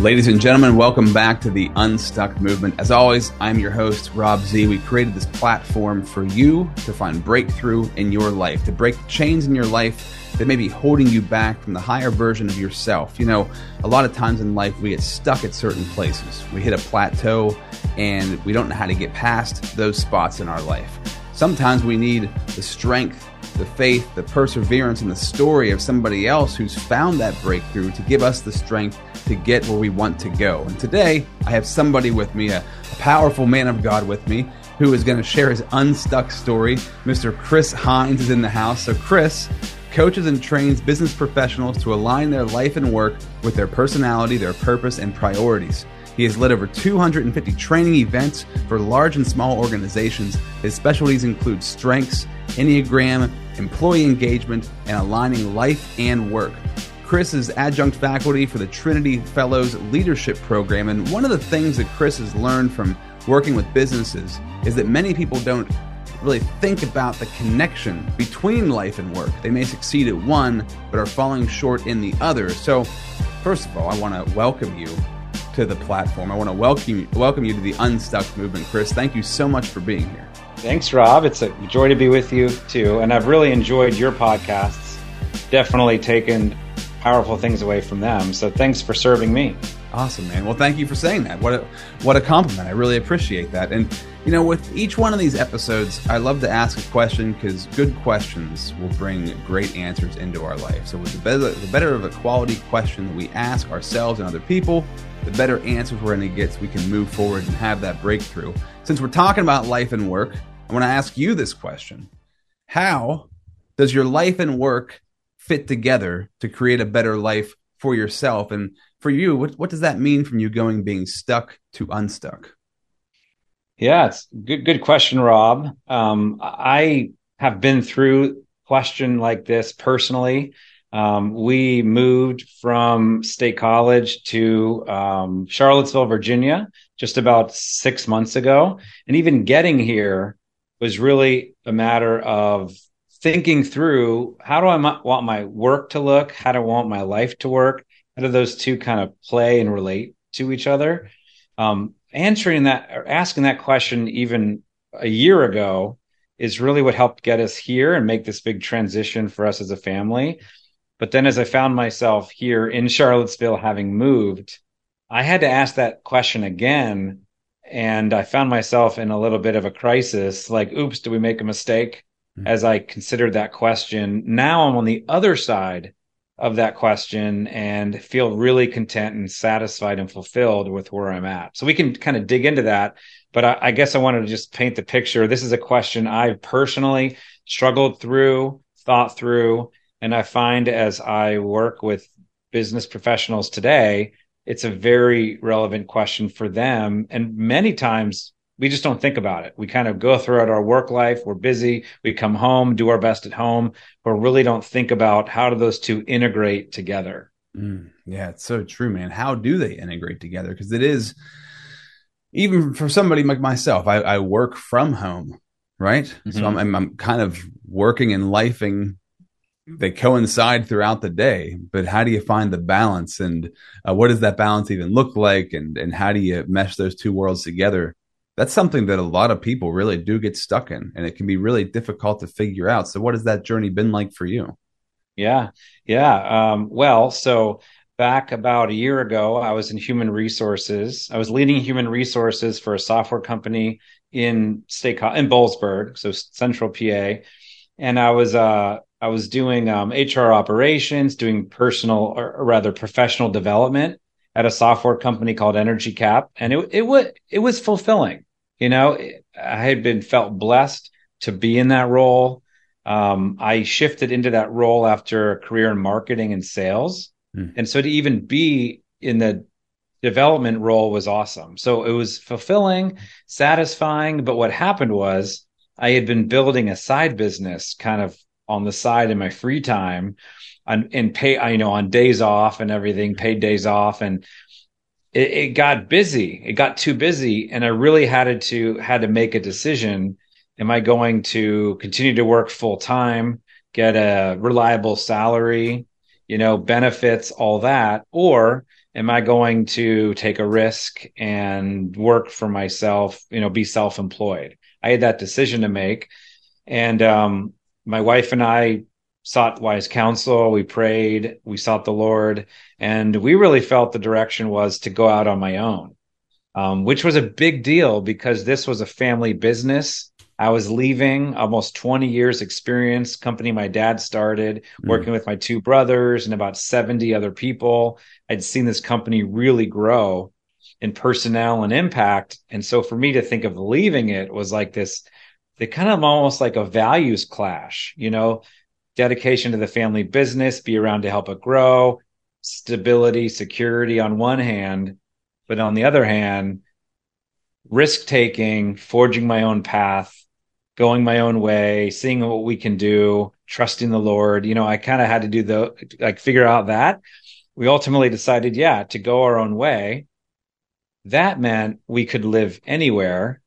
Ladies 0.00 0.28
and 0.28 0.40
gentlemen, 0.40 0.76
welcome 0.76 1.12
back 1.12 1.42
to 1.42 1.50
the 1.50 1.70
Unstuck 1.76 2.40
Movement. 2.40 2.74
As 2.80 2.90
always, 2.90 3.32
I'm 3.38 3.58
your 3.58 3.70
host, 3.70 4.10
Rob 4.14 4.40
Z. 4.40 4.66
We 4.66 4.78
created 4.78 5.12
this 5.12 5.26
platform 5.26 6.06
for 6.06 6.24
you 6.24 6.70
to 6.86 6.94
find 6.94 7.22
breakthrough 7.22 7.86
in 7.96 8.10
your 8.10 8.30
life, 8.30 8.64
to 8.64 8.72
break 8.72 8.96
chains 9.08 9.46
in 9.46 9.54
your 9.54 9.66
life 9.66 10.32
that 10.38 10.46
may 10.46 10.56
be 10.56 10.68
holding 10.68 11.06
you 11.06 11.20
back 11.20 11.60
from 11.60 11.74
the 11.74 11.80
higher 11.80 12.10
version 12.10 12.48
of 12.48 12.58
yourself. 12.58 13.20
You 13.20 13.26
know, 13.26 13.50
a 13.84 13.88
lot 13.88 14.06
of 14.06 14.14
times 14.14 14.40
in 14.40 14.54
life, 14.54 14.74
we 14.80 14.88
get 14.88 15.02
stuck 15.02 15.44
at 15.44 15.52
certain 15.52 15.84
places. 15.84 16.50
We 16.50 16.62
hit 16.62 16.72
a 16.72 16.78
plateau 16.78 17.54
and 17.98 18.42
we 18.46 18.54
don't 18.54 18.70
know 18.70 18.76
how 18.76 18.86
to 18.86 18.94
get 18.94 19.12
past 19.12 19.76
those 19.76 19.98
spots 19.98 20.40
in 20.40 20.48
our 20.48 20.62
life. 20.62 20.98
Sometimes 21.34 21.84
we 21.84 21.98
need 21.98 22.30
the 22.56 22.62
strength 22.62 23.29
the 23.60 23.66
faith, 23.66 24.12
the 24.14 24.22
perseverance, 24.22 25.02
and 25.02 25.10
the 25.10 25.16
story 25.16 25.70
of 25.70 25.80
somebody 25.80 26.26
else 26.26 26.56
who's 26.56 26.74
found 26.74 27.20
that 27.20 27.40
breakthrough 27.42 27.90
to 27.92 28.02
give 28.02 28.22
us 28.22 28.40
the 28.40 28.50
strength 28.50 28.98
to 29.26 29.36
get 29.36 29.64
where 29.68 29.78
we 29.78 29.90
want 29.90 30.18
to 30.18 30.30
go. 30.30 30.62
And 30.62 30.80
today, 30.80 31.26
I 31.46 31.50
have 31.50 31.66
somebody 31.66 32.10
with 32.10 32.34
me, 32.34 32.48
a, 32.48 32.58
a 32.60 32.94
powerful 32.96 33.46
man 33.46 33.68
of 33.68 33.82
God 33.82 34.08
with 34.08 34.26
me, 34.26 34.50
who 34.78 34.94
is 34.94 35.04
going 35.04 35.18
to 35.18 35.22
share 35.22 35.50
his 35.50 35.62
unstuck 35.72 36.30
story. 36.30 36.76
Mr. 37.04 37.36
Chris 37.36 37.70
Heinz 37.72 38.22
is 38.22 38.30
in 38.30 38.40
the 38.40 38.48
house. 38.48 38.86
So, 38.86 38.94
Chris 38.94 39.48
coaches 39.92 40.26
and 40.26 40.42
trains 40.42 40.80
business 40.80 41.14
professionals 41.14 41.82
to 41.82 41.92
align 41.92 42.30
their 42.30 42.44
life 42.44 42.76
and 42.76 42.92
work 42.92 43.16
with 43.42 43.54
their 43.54 43.66
personality, 43.66 44.36
their 44.36 44.54
purpose, 44.54 44.98
and 44.98 45.14
priorities. 45.14 45.84
He 46.16 46.24
has 46.24 46.36
led 46.36 46.52
over 46.52 46.66
250 46.66 47.52
training 47.52 47.94
events 47.94 48.44
for 48.68 48.78
large 48.78 49.16
and 49.16 49.26
small 49.26 49.58
organizations. 49.58 50.36
His 50.62 50.74
specialties 50.74 51.24
include 51.24 51.62
strengths, 51.62 52.26
Enneagram, 52.48 53.30
employee 53.58 54.04
engagement, 54.04 54.70
and 54.86 54.96
aligning 54.96 55.54
life 55.54 55.98
and 55.98 56.30
work. 56.32 56.52
Chris 57.04 57.34
is 57.34 57.50
adjunct 57.50 57.96
faculty 57.96 58.46
for 58.46 58.58
the 58.58 58.66
Trinity 58.68 59.18
Fellows 59.18 59.74
Leadership 59.90 60.36
Program, 60.42 60.88
and 60.88 61.10
one 61.10 61.24
of 61.24 61.30
the 61.30 61.38
things 61.38 61.76
that 61.76 61.86
Chris 61.88 62.18
has 62.18 62.34
learned 62.34 62.72
from 62.72 62.96
working 63.26 63.54
with 63.54 63.66
businesses 63.74 64.38
is 64.64 64.74
that 64.76 64.86
many 64.86 65.12
people 65.12 65.40
don't 65.40 65.68
really 66.22 66.38
think 66.60 66.82
about 66.82 67.14
the 67.16 67.26
connection 67.36 68.10
between 68.16 68.70
life 68.70 68.98
and 68.98 69.14
work. 69.16 69.30
They 69.42 69.50
may 69.50 69.64
succeed 69.64 70.08
at 70.08 70.16
one, 70.16 70.66
but 70.90 71.00
are 71.00 71.06
falling 71.06 71.46
short 71.46 71.86
in 71.86 72.00
the 72.00 72.14
other. 72.20 72.50
So, 72.50 72.84
first 73.42 73.66
of 73.66 73.76
all, 73.76 73.88
I 73.88 73.98
want 73.98 74.14
to 74.14 74.34
welcome 74.36 74.78
you 74.78 74.88
to 75.54 75.66
the 75.66 75.76
platform. 75.76 76.30
I 76.30 76.36
want 76.36 76.48
to 76.48 76.54
welcome 76.54 77.08
welcome 77.14 77.44
you 77.44 77.54
to 77.54 77.60
the 77.60 77.74
Unstuck 77.80 78.36
movement, 78.36 78.66
Chris. 78.66 78.92
Thank 78.92 79.14
you 79.14 79.22
so 79.22 79.48
much 79.48 79.66
for 79.66 79.80
being 79.80 80.08
here. 80.10 80.29
Thanks, 80.60 80.92
Rob. 80.92 81.24
It's 81.24 81.40
a 81.40 81.48
joy 81.68 81.88
to 81.88 81.94
be 81.94 82.10
with 82.10 82.34
you 82.34 82.50
too. 82.68 83.00
And 83.00 83.14
I've 83.14 83.26
really 83.26 83.50
enjoyed 83.50 83.94
your 83.94 84.12
podcasts. 84.12 84.98
Definitely 85.50 85.98
taken 85.98 86.54
powerful 87.00 87.38
things 87.38 87.62
away 87.62 87.80
from 87.80 88.00
them. 88.00 88.34
So 88.34 88.50
thanks 88.50 88.82
for 88.82 88.92
serving 88.92 89.32
me. 89.32 89.56
Awesome, 89.94 90.28
man. 90.28 90.44
Well, 90.44 90.54
thank 90.54 90.76
you 90.76 90.86
for 90.86 90.94
saying 90.94 91.24
that. 91.24 91.40
What 91.40 91.54
a 91.54 91.66
what 92.02 92.14
a 92.16 92.20
compliment. 92.20 92.68
I 92.68 92.72
really 92.72 92.98
appreciate 92.98 93.50
that. 93.52 93.72
And 93.72 93.90
you 94.26 94.32
know, 94.32 94.44
with 94.44 94.76
each 94.76 94.98
one 94.98 95.14
of 95.14 95.18
these 95.18 95.34
episodes, 95.34 96.06
I 96.08 96.18
love 96.18 96.42
to 96.42 96.48
ask 96.48 96.78
a 96.78 96.90
question 96.90 97.32
because 97.32 97.64
good 97.68 97.96
questions 98.02 98.74
will 98.80 98.90
bring 98.90 99.34
great 99.46 99.74
answers 99.76 100.16
into 100.16 100.44
our 100.44 100.58
life. 100.58 100.86
So, 100.86 100.98
with 100.98 101.12
the 101.12 101.18
better, 101.20 101.38
the 101.38 101.72
better 101.72 101.94
of 101.94 102.04
a 102.04 102.10
quality 102.10 102.56
question 102.68 103.06
that 103.06 103.16
we 103.16 103.30
ask 103.30 103.70
ourselves 103.70 104.20
and 104.20 104.28
other 104.28 104.40
people, 104.40 104.84
the 105.24 105.32
better 105.32 105.58
answers 105.60 106.00
we're 106.02 106.14
going 106.14 106.28
to 106.28 106.36
get 106.36 106.52
so 106.52 106.60
we 106.60 106.68
can 106.68 106.88
move 106.90 107.08
forward 107.08 107.44
and 107.44 107.54
have 107.56 107.80
that 107.80 108.02
breakthrough. 108.02 108.52
Since 108.84 109.00
we're 109.00 109.08
talking 109.08 109.42
about 109.42 109.66
life 109.66 109.92
and 109.92 110.08
work, 110.10 110.34
I 110.70 110.72
want 110.72 110.84
to 110.84 110.88
ask 110.88 111.18
you 111.18 111.34
this 111.34 111.52
question 111.52 112.08
How 112.66 113.28
does 113.76 113.92
your 113.92 114.04
life 114.04 114.38
and 114.38 114.56
work 114.56 115.00
fit 115.36 115.66
together 115.66 116.30
to 116.38 116.48
create 116.48 116.80
a 116.80 116.86
better 116.86 117.16
life 117.16 117.54
for 117.78 117.96
yourself? 117.96 118.52
And 118.52 118.76
for 119.00 119.10
you, 119.10 119.34
what, 119.34 119.58
what 119.58 119.70
does 119.70 119.80
that 119.80 119.98
mean 119.98 120.24
from 120.24 120.38
you 120.38 120.48
going 120.48 120.84
being 120.84 121.06
stuck 121.06 121.58
to 121.72 121.88
unstuck? 121.90 122.54
Yeah, 123.78 124.06
it's 124.06 124.28
good. 124.44 124.64
Good 124.64 124.82
question, 124.82 125.18
Rob. 125.18 125.76
Um, 125.88 126.38
I 126.40 127.10
have 127.40 127.60
been 127.60 127.82
through 127.82 128.44
question 128.64 129.18
like 129.18 129.46
this 129.46 129.72
personally. 129.72 130.54
Um, 130.92 131.34
we 131.34 131.82
moved 131.82 132.48
from 132.60 133.24
State 133.24 133.56
College 133.56 134.22
to 134.24 134.86
um, 134.86 135.46
Charlottesville, 135.48 136.06
Virginia, 136.06 136.68
just 136.96 137.18
about 137.18 137.52
six 137.52 138.06
months 138.06 138.36
ago, 138.36 138.78
and 139.08 139.16
even 139.16 139.44
getting 139.44 139.76
here 139.80 140.36
was 140.80 140.98
really 140.98 141.54
a 141.64 141.72
matter 141.72 142.18
of 142.18 142.76
thinking 143.22 143.64
through 143.64 144.38
how 144.40 144.60
do 144.60 144.66
I 144.66 144.76
want 144.76 145.24
my 145.24 145.44
work 145.44 145.90
to 145.90 146.00
look? 146.00 146.32
How 146.32 146.52
do 146.52 146.58
I 146.58 146.62
want 146.62 146.88
my 146.88 147.02
life 147.02 147.38
to 147.40 147.48
work? 147.48 147.84
How 148.16 148.22
do 148.22 148.28
those 148.28 148.56
two 148.56 148.78
kind 148.78 149.00
of 149.00 149.20
play 149.22 149.60
and 149.60 149.72
relate 149.72 150.14
to 150.34 150.52
each 150.52 150.66
other? 150.66 151.10
Um, 151.58 151.94
answering 152.12 152.64
that 152.64 152.90
or 152.94 153.06
asking 153.06 153.42
that 153.42 153.60
question 153.60 154.08
even 154.08 154.62
a 154.94 155.06
year 155.06 155.44
ago 155.44 155.98
is 156.38 156.60
really 156.60 156.80
what 156.80 156.94
helped 156.94 157.22
get 157.22 157.40
us 157.40 157.56
here 157.56 157.94
and 157.94 158.06
make 158.06 158.24
this 158.24 158.40
big 158.40 158.62
transition 158.62 159.28
for 159.28 159.46
us 159.46 159.60
as 159.60 159.70
a 159.70 159.76
family. 159.76 160.40
But 160.98 161.10
then 161.10 161.26
as 161.26 161.38
I 161.38 161.44
found 161.44 161.76
myself 161.76 162.30
here 162.30 162.66
in 162.66 162.88
Charlottesville 162.88 163.58
having 163.58 163.94
moved, 163.96 164.58
I 165.10 165.22
had 165.22 165.42
to 165.42 165.50
ask 165.50 165.74
that 165.74 166.02
question 166.02 166.42
again 166.44 167.26
and 167.70 168.12
I 168.12 168.22
found 168.22 168.50
myself 168.50 168.98
in 168.98 169.10
a 169.10 169.20
little 169.20 169.38
bit 169.38 169.56
of 169.56 169.64
a 169.64 169.70
crisis 169.70 170.50
like, 170.50 170.72
oops, 170.72 171.00
did 171.00 171.10
we 171.10 171.18
make 171.18 171.40
a 171.40 171.44
mistake? 171.44 172.04
Mm-hmm. 172.38 172.46
As 172.46 172.64
I 172.64 172.78
considered 172.80 173.34
that 173.34 173.52
question, 173.52 174.22
now 174.26 174.68
I'm 174.68 174.76
on 174.76 174.84
the 174.84 175.04
other 175.08 175.36
side 175.36 175.94
of 176.36 176.56
that 176.56 176.74
question 176.74 177.46
and 177.48 178.02
feel 178.02 178.36
really 178.36 178.66
content 178.66 179.14
and 179.14 179.30
satisfied 179.30 179.98
and 179.98 180.10
fulfilled 180.10 180.70
with 180.70 180.90
where 180.90 181.12
I'm 181.12 181.26
at. 181.26 181.56
So 181.56 181.66
we 181.66 181.74
can 181.74 181.94
kind 181.94 182.16
of 182.16 182.26
dig 182.26 182.46
into 182.46 182.62
that. 182.62 182.96
But 183.32 183.44
I, 183.44 183.58
I 183.60 183.70
guess 183.70 183.94
I 183.94 183.98
wanted 183.98 184.22
to 184.22 184.26
just 184.26 184.52
paint 184.52 184.74
the 184.74 184.82
picture. 184.82 185.26
This 185.26 185.42
is 185.42 185.52
a 185.52 185.58
question 185.58 186.06
I've 186.06 186.40
personally 186.40 187.18
struggled 187.44 188.00
through, 188.00 188.62
thought 188.78 189.16
through, 189.16 189.70
and 190.00 190.14
I 190.14 190.22
find 190.22 190.68
as 190.68 191.00
I 191.00 191.38
work 191.38 191.82
with 191.82 192.08
business 192.50 192.86
professionals 192.86 193.50
today, 193.50 194.14
it's 194.46 194.64
a 194.64 194.70
very 194.70 195.38
relevant 195.42 195.86
question 195.86 196.28
for 196.28 196.48
them. 196.48 197.06
And 197.10 197.36
many 197.36 197.74
times 197.74 198.32
we 198.58 198.68
just 198.68 198.82
don't 198.84 199.00
think 199.00 199.16
about 199.16 199.46
it. 199.46 199.54
We 199.56 199.66
kind 199.66 199.88
of 199.88 199.98
go 199.98 200.18
throughout 200.18 200.50
our 200.50 200.62
work 200.62 200.90
life. 200.90 201.22
We're 201.24 201.34
busy. 201.34 201.84
We 202.04 202.12
come 202.12 202.34
home, 202.34 202.76
do 202.76 202.90
our 202.90 202.98
best 202.98 203.24
at 203.24 203.32
home, 203.32 203.72
but 204.04 204.12
really 204.12 204.42
don't 204.42 204.64
think 204.64 204.90
about 204.90 205.28
how 205.28 205.48
do 205.50 205.56
those 205.56 205.78
two 205.78 206.04
integrate 206.06 206.72
together. 206.72 207.32
Mm, 207.56 207.90
yeah, 208.04 208.28
it's 208.28 208.44
so 208.44 208.62
true, 208.62 208.90
man. 208.90 209.10
How 209.10 209.34
do 209.34 209.56
they 209.56 209.72
integrate 209.72 210.20
together? 210.20 210.50
Because 210.50 210.72
it 210.72 210.82
is, 210.82 211.14
even 212.32 212.74
for 212.74 212.88
somebody 212.88 213.22
like 213.22 213.40
myself, 213.40 213.86
I, 213.86 213.96
I 213.96 214.18
work 214.18 214.56
from 214.56 214.92
home, 214.92 215.38
right? 215.78 216.04
Mm-hmm. 216.04 216.30
So 216.32 216.44
I'm, 216.44 216.58
I'm, 216.58 216.74
I'm 216.76 216.96
kind 216.96 217.22
of 217.22 217.42
working 217.66 218.12
and 218.12 218.24
lifing 218.24 218.96
they 219.78 219.90
coincide 219.90 220.66
throughout 220.66 221.00
the 221.00 221.10
day 221.10 221.58
but 221.72 221.86
how 221.86 222.04
do 222.04 222.10
you 222.10 222.20
find 222.20 222.52
the 222.52 222.58
balance? 222.58 223.20
And 223.20 223.50
uh, 223.88 223.94
what 223.94 224.08
does 224.08 224.20
that 224.20 224.36
balance 224.36 224.70
even 224.70 224.92
look 224.92 225.16
like? 225.16 225.52
And 225.52 225.76
and 225.78 225.94
how 225.94 226.12
do 226.12 226.20
you 226.20 226.44
mesh 226.48 226.76
those 226.76 226.94
two 226.94 227.12
worlds 227.12 227.44
together? 227.44 227.94
That's 228.36 228.52
something 228.52 228.86
that 228.86 228.98
a 228.98 229.02
lot 229.02 229.30
of 229.30 229.42
people 229.42 229.72
really 229.72 229.98
do 229.98 230.18
get 230.18 230.36
stuck 230.36 230.70
in 230.70 230.92
and 230.94 231.06
it 231.06 231.16
can 231.16 231.26
be 231.26 231.36
really 231.36 231.64
difficult 231.64 232.20
to 232.20 232.26
figure 232.26 232.68
out. 232.68 232.88
So 232.88 233.00
what 233.00 233.14
has 233.14 233.24
that 233.24 233.44
journey 233.44 233.68
been 233.68 233.92
like 233.92 234.12
for 234.12 234.26
you? 234.26 234.56
Yeah. 235.16 235.50
Yeah. 235.84 236.52
Um, 236.52 236.68
well 236.70 237.10
so 237.10 237.60
back 237.98 238.32
about 238.32 238.70
a 238.70 238.74
year 238.74 239.02
ago 239.02 239.36
i 239.36 239.52
was 239.52 239.70
in 239.70 239.76
human 239.76 240.10
resources. 240.10 241.10
I 241.12 241.18
was 241.18 241.30
leading 241.30 241.60
human 241.60 241.86
resources 241.86 242.58
for 242.58 242.74
a 242.74 242.78
software 242.78 243.20
company 243.20 243.80
in 244.10 244.64
state 244.68 244.98
in 244.98 245.28
Boalsburg, 245.28 245.98
so 245.98 246.10
central 246.10 246.70
pa 246.70 247.22
and 247.78 247.98
i 247.98 248.10
was 248.10 248.34
uh 248.34 248.78
I 249.00 249.08
was 249.08 249.28
doing 249.28 249.68
um, 249.68 249.90
HR 249.90 250.32
operations, 250.32 251.16
doing 251.16 251.48
personal 251.48 252.12
or 252.16 252.44
rather 252.44 252.72
professional 252.72 253.30
development 253.30 254.00
at 254.34 254.46
a 254.46 254.50
software 254.50 254.96
company 254.96 255.34
called 255.34 255.54
EnergyCAP, 255.56 256.28
and 256.36 256.52
it 256.52 256.68
it 256.72 256.82
was 256.82 257.06
it 257.28 257.38
was 257.38 257.60
fulfilling. 257.60 258.24
You 258.58 258.68
know, 258.68 258.98
I 259.40 259.56
had 259.56 259.82
been 259.82 260.02
felt 260.02 260.38
blessed 260.38 260.90
to 261.22 261.32
be 261.32 261.58
in 261.58 261.68
that 261.68 261.88
role. 261.88 262.42
Um, 262.84 263.36
I 263.40 263.62
shifted 263.62 264.12
into 264.12 264.30
that 264.30 264.50
role 264.50 264.86
after 264.86 265.32
a 265.32 265.40
career 265.40 265.70
in 265.70 265.78
marketing 265.78 266.32
and 266.32 266.44
sales, 266.44 267.10
mm. 267.36 267.52
and 267.56 267.68
so 267.68 267.80
to 267.80 267.88
even 267.88 268.26
be 268.26 268.82
in 269.00 269.18
the 269.18 269.46
development 270.02 270.60
role 270.60 270.90
was 270.90 271.08
awesome. 271.08 271.56
So 271.56 271.84
it 271.84 271.92
was 271.92 272.18
fulfilling, 272.18 272.98
satisfying. 273.26 274.24
But 274.24 274.36
what 274.36 274.52
happened 274.52 274.92
was 274.92 275.46
I 275.78 275.90
had 275.90 276.06
been 276.06 276.28
building 276.28 276.68
a 276.68 276.76
side 276.76 277.16
business 277.16 277.74
kind 277.74 278.02
of 278.02 278.18
on 278.50 278.64
the 278.64 278.72
side 278.72 279.10
in 279.10 279.18
my 279.18 279.30
free 279.30 279.60
time 279.60 280.16
and, 280.66 280.90
and 280.92 281.14
pay, 281.14 281.50
you 281.52 281.58
know, 281.58 281.72
on 281.72 281.88
days 281.90 282.20
off 282.20 282.60
and 282.60 282.70
everything, 282.70 283.14
paid 283.14 283.40
days 283.40 283.64
off. 283.64 284.02
And 284.02 284.24
it, 285.12 285.30
it 285.30 285.48
got 285.54 285.88
busy. 285.88 286.42
It 286.44 286.54
got 286.54 286.76
too 286.76 286.94
busy. 286.94 287.50
And 287.50 287.64
I 287.64 287.68
really 287.68 288.06
had 288.06 288.40
to, 288.42 288.76
had 288.78 289.02
to 289.02 289.08
make 289.08 289.34
a 289.34 289.40
decision. 289.40 290.18
Am 290.58 290.70
I 290.70 290.80
going 290.80 291.22
to 291.34 291.76
continue 291.76 292.14
to 292.14 292.24
work 292.24 292.50
full 292.50 292.76
time, 292.76 293.40
get 293.72 293.96
a 293.96 294.36
reliable 294.38 294.96
salary, 294.96 295.86
you 296.28 296.38
know, 296.38 296.58
benefits, 296.58 297.30
all 297.30 297.60
that? 297.60 298.04
Or 298.12 298.64
am 298.94 299.08
I 299.10 299.20
going 299.20 299.66
to 299.66 300.14
take 300.14 300.38
a 300.38 300.46
risk 300.46 301.06
and 301.16 301.96
work 301.96 302.30
for 302.30 302.48
myself, 302.48 303.20
you 303.30 303.40
know, 303.40 303.50
be 303.50 303.64
self 303.64 303.98
employed? 303.98 304.58
I 304.82 304.90
had 304.90 305.00
that 305.00 305.18
decision 305.18 305.62
to 305.62 305.68
make. 305.68 306.08
And 306.66 307.02
um, 307.02 307.54
my 307.84 308.00
wife 308.00 308.32
and 308.32 308.42
I 308.42 308.84
sought 309.22 309.60
wise 309.60 309.88
counsel. 309.88 310.50
We 310.50 310.62
prayed, 310.62 311.38
we 311.44 311.56
sought 311.56 311.84
the 311.84 311.92
Lord, 311.92 312.46
and 312.78 313.14
we 313.16 313.34
really 313.34 313.60
felt 313.60 313.92
the 313.92 313.98
direction 313.98 314.48
was 314.48 314.80
to 314.80 314.90
go 314.90 315.08
out 315.08 315.26
on 315.26 315.38
my 315.38 315.58
own, 315.58 315.96
um, 316.54 316.84
which 316.84 317.04
was 317.04 317.16
a 317.16 317.22
big 317.22 317.62
deal 317.62 318.00
because 318.00 318.44
this 318.44 318.66
was 318.66 318.80
a 318.80 318.86
family 318.86 319.32
business. 319.32 320.10
I 320.38 320.48
was 320.48 320.70
leaving 320.70 321.34
almost 321.34 321.76
20 321.76 322.08
years 322.08 322.40
experience 322.40 323.14
company 323.16 323.52
my 323.52 323.68
dad 323.68 324.00
started 324.00 324.64
mm. 324.82 324.88
working 324.88 325.12
with 325.12 325.26
my 325.26 325.36
two 325.36 325.60
brothers 325.60 326.24
and 326.24 326.32
about 326.32 326.56
70 326.56 327.14
other 327.14 327.30
people. 327.30 327.98
I'd 328.28 328.42
seen 328.42 328.64
this 328.64 328.80
company 328.80 329.22
really 329.22 329.66
grow 329.66 330.32
in 330.80 330.92
personnel 330.92 331.62
and 331.62 331.74
impact. 331.74 332.38
And 332.48 332.64
so 332.64 332.82
for 332.82 332.96
me 332.96 333.12
to 333.12 333.22
think 333.22 333.44
of 333.44 333.58
leaving 333.58 334.08
it 334.08 334.32
was 334.32 334.50
like 334.50 334.72
this, 334.72 335.04
the 335.60 335.66
kind 335.66 335.90
of 335.90 336.02
almost 336.02 336.40
like 336.40 336.56
a 336.56 336.64
values 336.64 337.26
clash, 337.26 337.92
you 337.98 338.10
know, 338.10 338.42
dedication 338.96 339.52
to 339.52 339.58
the 339.58 339.66
family 339.66 340.02
business, 340.02 340.60
be 340.60 340.78
around 340.78 341.02
to 341.02 341.10
help 341.10 341.28
it 341.28 341.40
grow, 341.42 342.00
stability, 342.40 343.28
security 343.28 344.00
on 344.00 344.16
one 344.16 344.38
hand, 344.38 344.96
but 345.46 345.60
on 345.60 345.74
the 345.74 345.84
other 345.84 346.02
hand, 346.02 346.62
risk 347.68 348.06
taking, 348.06 348.74
forging 348.74 349.26
my 349.26 349.42
own 349.42 349.62
path, 349.62 350.24
going 350.78 351.04
my 351.04 351.20
own 351.20 351.40
way, 351.40 351.90
seeing 351.90 352.20
what 352.20 352.42
we 352.42 352.56
can 352.56 352.78
do, 352.78 353.30
trusting 353.46 353.90
the 353.90 353.98
Lord. 353.98 354.46
You 354.46 354.54
know, 354.54 354.66
I 354.66 354.78
kind 354.78 355.02
of 355.02 355.08
had 355.08 355.22
to 355.22 355.28
do 355.28 355.42
the 355.42 355.74
like 356.00 356.20
figure 356.20 356.46
out 356.46 356.68
that. 356.68 357.02
We 357.54 357.68
ultimately 357.68 358.08
decided, 358.08 358.56
yeah, 358.56 358.84
to 358.84 358.98
go 358.98 359.24
our 359.24 359.38
own 359.38 359.54
way. 359.56 360.06
That 361.04 361.38
meant 361.38 361.80
we 361.86 362.06
could 362.06 362.24
live 362.24 362.62
anywhere. 362.66 363.42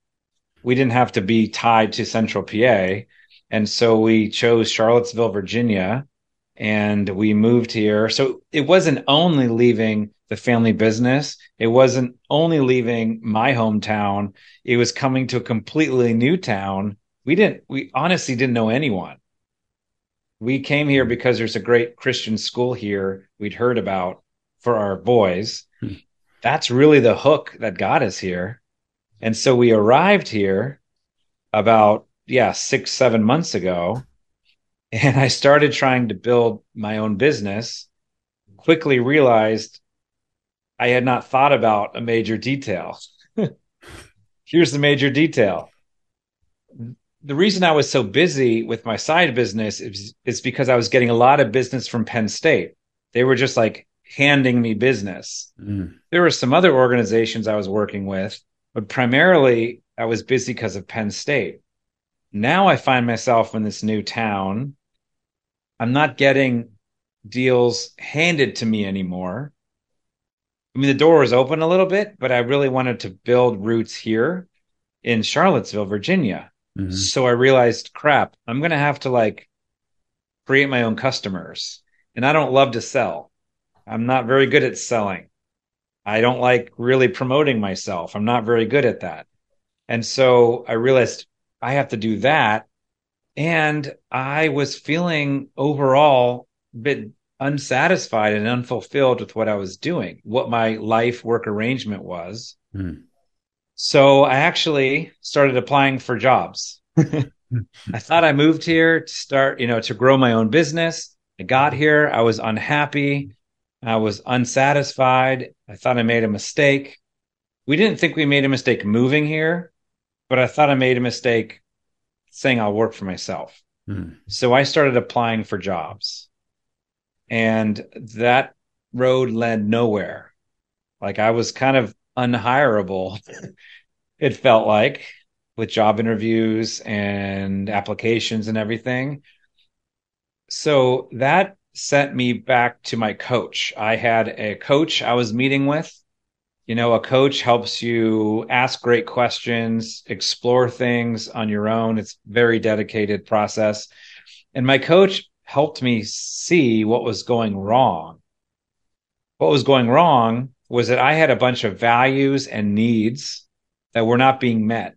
We 0.63 0.75
didn't 0.75 0.93
have 0.93 1.11
to 1.13 1.21
be 1.21 1.49
tied 1.49 1.93
to 1.93 2.05
Central 2.05 2.43
PA. 2.43 3.05
And 3.51 3.69
so 3.69 3.99
we 3.99 4.29
chose 4.29 4.71
Charlottesville, 4.71 5.29
Virginia, 5.29 6.07
and 6.55 7.07
we 7.09 7.33
moved 7.33 7.71
here. 7.71 8.09
So 8.09 8.41
it 8.51 8.61
wasn't 8.61 9.03
only 9.07 9.47
leaving 9.47 10.11
the 10.29 10.37
family 10.37 10.71
business, 10.71 11.37
it 11.59 11.67
wasn't 11.67 12.15
only 12.29 12.59
leaving 12.59 13.19
my 13.21 13.53
hometown, 13.53 14.33
it 14.63 14.77
was 14.77 14.91
coming 14.91 15.27
to 15.27 15.37
a 15.37 15.41
completely 15.41 16.13
new 16.13 16.37
town. 16.37 16.97
We 17.25 17.35
didn't, 17.35 17.63
we 17.67 17.91
honestly 17.93 18.35
didn't 18.35 18.53
know 18.53 18.69
anyone. 18.69 19.17
We 20.39 20.61
came 20.61 20.89
here 20.89 21.05
because 21.05 21.37
there's 21.37 21.55
a 21.55 21.59
great 21.59 21.95
Christian 21.95 22.39
school 22.39 22.73
here 22.73 23.29
we'd 23.37 23.53
heard 23.53 23.77
about 23.77 24.23
for 24.61 24.77
our 24.77 24.95
boys. 24.95 25.67
Hmm. 25.81 25.93
That's 26.41 26.71
really 26.71 26.99
the 26.99 27.15
hook 27.15 27.55
that 27.59 27.77
got 27.77 28.01
us 28.01 28.17
here. 28.17 28.62
And 29.23 29.37
so 29.37 29.55
we 29.55 29.71
arrived 29.71 30.27
here 30.27 30.81
about 31.53 32.07
yeah, 32.25 32.51
six, 32.51 32.91
seven 32.91 33.23
months 33.23 33.55
ago. 33.55 34.03
And 34.91 35.17
I 35.17 35.29
started 35.29 35.71
trying 35.71 36.09
to 36.09 36.13
build 36.13 36.61
my 36.75 36.97
own 36.97 37.15
business. 37.15 37.87
Quickly 38.57 38.99
realized 38.99 39.79
I 40.77 40.89
had 40.89 41.05
not 41.05 41.27
thought 41.27 41.53
about 41.53 41.95
a 41.95 42.01
major 42.01 42.37
detail. 42.37 42.99
Here's 44.43 44.73
the 44.73 44.79
major 44.79 45.09
detail. 45.09 45.69
The 47.23 47.35
reason 47.35 47.63
I 47.63 47.71
was 47.71 47.89
so 47.89 48.03
busy 48.03 48.63
with 48.63 48.85
my 48.85 48.97
side 48.97 49.33
business 49.35 49.79
is, 49.79 50.13
is 50.25 50.41
because 50.41 50.67
I 50.67 50.75
was 50.75 50.89
getting 50.89 51.09
a 51.09 51.15
lot 51.15 51.39
of 51.39 51.53
business 51.53 51.87
from 51.87 52.03
Penn 52.03 52.27
State. 52.27 52.73
They 53.13 53.23
were 53.23 53.35
just 53.35 53.55
like 53.55 53.87
handing 54.03 54.61
me 54.61 54.73
business. 54.73 55.53
Mm. 55.57 55.93
There 56.11 56.21
were 56.21 56.29
some 56.29 56.53
other 56.53 56.75
organizations 56.75 57.47
I 57.47 57.55
was 57.55 57.69
working 57.69 58.05
with, 58.05 58.37
but 58.73 58.89
primarily 58.89 59.81
I 59.97 60.05
was 60.05 60.23
busy 60.23 60.53
because 60.53 60.75
of 60.75 60.87
Penn 60.87 61.11
State. 61.11 61.61
Now 62.31 62.67
I 62.67 62.77
find 62.77 63.05
myself 63.05 63.53
in 63.55 63.63
this 63.63 63.83
new 63.83 64.01
town. 64.01 64.75
I'm 65.79 65.93
not 65.93 66.17
getting 66.17 66.69
deals 67.27 67.91
handed 67.99 68.57
to 68.57 68.65
me 68.65 68.85
anymore. 68.85 69.51
I 70.75 70.79
mean, 70.79 70.87
the 70.87 70.95
door 70.95 71.19
was 71.19 71.33
open 71.33 71.61
a 71.61 71.67
little 71.67 71.85
bit, 71.85 72.17
but 72.17 72.31
I 72.31 72.39
really 72.39 72.69
wanted 72.69 73.01
to 73.01 73.11
build 73.11 73.63
roots 73.63 73.95
here 73.95 74.47
in 75.03 75.21
Charlottesville, 75.21 75.85
Virginia. 75.85 76.51
Mm-hmm. 76.77 76.91
So 76.91 77.27
I 77.27 77.31
realized, 77.31 77.93
crap, 77.93 78.35
I'm 78.47 78.59
going 78.59 78.71
to 78.71 78.77
have 78.77 79.01
to 79.01 79.09
like 79.09 79.47
create 80.47 80.69
my 80.69 80.83
own 80.83 80.95
customers. 80.95 81.83
And 82.15 82.25
I 82.25 82.33
don't 82.33 82.53
love 82.53 82.71
to 82.71 82.81
sell. 82.81 83.31
I'm 83.85 84.05
not 84.05 84.25
very 84.25 84.47
good 84.47 84.63
at 84.63 84.77
selling. 84.77 85.29
I 86.05 86.21
don't 86.21 86.39
like 86.39 86.71
really 86.77 87.07
promoting 87.07 87.59
myself. 87.59 88.15
I'm 88.15 88.25
not 88.25 88.45
very 88.45 88.65
good 88.65 88.85
at 88.85 89.01
that. 89.01 89.27
And 89.87 90.05
so 90.05 90.65
I 90.67 90.73
realized 90.73 91.27
I 91.61 91.73
have 91.73 91.89
to 91.89 91.97
do 91.97 92.19
that. 92.19 92.67
And 93.35 93.93
I 94.11 94.49
was 94.49 94.77
feeling 94.77 95.49
overall 95.57 96.47
a 96.73 96.77
bit 96.77 97.09
unsatisfied 97.39 98.33
and 98.33 98.47
unfulfilled 98.47 99.19
with 99.19 99.35
what 99.35 99.49
I 99.49 99.55
was 99.55 99.77
doing, 99.77 100.21
what 100.23 100.49
my 100.49 100.75
life 100.75 101.23
work 101.23 101.47
arrangement 101.47 102.03
was. 102.03 102.57
Mm. 102.75 103.03
So 103.75 104.23
I 104.23 104.35
actually 104.35 105.11
started 105.21 105.57
applying 105.57 105.99
for 105.99 106.17
jobs. 106.17 106.81
I 106.97 107.99
thought 107.99 108.23
I 108.23 108.33
moved 108.33 108.63
here 108.63 109.01
to 109.01 109.13
start, 109.13 109.59
you 109.59 109.67
know, 109.67 109.79
to 109.81 109.93
grow 109.93 110.17
my 110.17 110.33
own 110.33 110.49
business. 110.49 111.15
I 111.39 111.43
got 111.43 111.73
here. 111.73 112.09
I 112.13 112.21
was 112.21 112.39
unhappy. 112.39 113.31
I 113.85 113.97
was 113.97 114.21
unsatisfied. 114.25 115.53
I 115.67 115.75
thought 115.75 115.97
I 115.97 116.03
made 116.03 116.23
a 116.23 116.29
mistake. 116.29 116.99
We 117.65 117.75
didn't 117.75 117.99
think 117.99 118.15
we 118.15 118.25
made 118.25 118.45
a 118.45 118.49
mistake 118.49 118.85
moving 118.85 119.25
here 119.25 119.73
but 120.33 120.39
I 120.39 120.47
thought 120.47 120.71
I 120.71 120.73
made 120.73 120.97
a 120.97 120.99
mistake 120.99 121.61
saying 122.31 122.59
I'll 122.59 122.73
work 122.73 122.93
for 122.93 123.05
myself. 123.05 123.61
Mm. 123.87 124.17
So 124.27 124.51
I 124.51 124.63
started 124.63 124.97
applying 124.97 125.43
for 125.43 125.59
jobs. 125.59 126.27
And 127.29 127.79
that 128.15 128.55
road 128.93 129.29
led 129.29 129.63
nowhere. 129.63 130.33
Like 130.99 131.19
I 131.19 131.29
was 131.29 131.51
kind 131.51 131.77
of 131.77 131.93
unhireable, 132.17 133.19
it 134.17 134.35
felt 134.37 134.65
like, 134.65 135.05
with 135.55 135.69
job 135.69 135.99
interviews 135.99 136.79
and 136.79 137.69
applications 137.69 138.47
and 138.47 138.57
everything. 138.57 139.21
So 140.49 141.09
that 141.11 141.57
sent 141.73 142.15
me 142.15 142.33
back 142.33 142.81
to 142.83 142.97
my 142.97 143.13
coach. 143.13 143.73
I 143.77 143.95
had 143.95 144.29
a 144.29 144.55
coach 144.55 145.01
I 145.01 145.13
was 145.13 145.33
meeting 145.33 145.65
with 145.65 145.91
you 146.65 146.75
know, 146.75 146.93
a 146.93 146.99
coach 146.99 147.41
helps 147.41 147.81
you 147.81 148.45
ask 148.49 148.81
great 148.81 149.05
questions, 149.05 150.03
explore 150.05 150.69
things 150.69 151.27
on 151.27 151.49
your 151.49 151.67
own. 151.67 151.97
It's 151.97 152.17
very 152.25 152.59
dedicated 152.59 153.25
process. 153.25 153.89
And 154.53 154.65
my 154.65 154.77
coach 154.77 155.29
helped 155.43 155.81
me 155.81 156.03
see 156.03 156.85
what 156.85 157.03
was 157.03 157.23
going 157.23 157.57
wrong. 157.57 158.21
What 159.39 159.51
was 159.51 159.63
going 159.63 159.89
wrong 159.89 160.49
was 160.69 160.87
that 160.87 160.99
I 160.99 161.13
had 161.13 161.29
a 161.29 161.35
bunch 161.35 161.65
of 161.65 161.79
values 161.79 162.47
and 162.47 162.75
needs 162.75 163.45
that 163.93 164.05
were 164.05 164.17
not 164.17 164.39
being 164.39 164.65
met. 164.65 164.95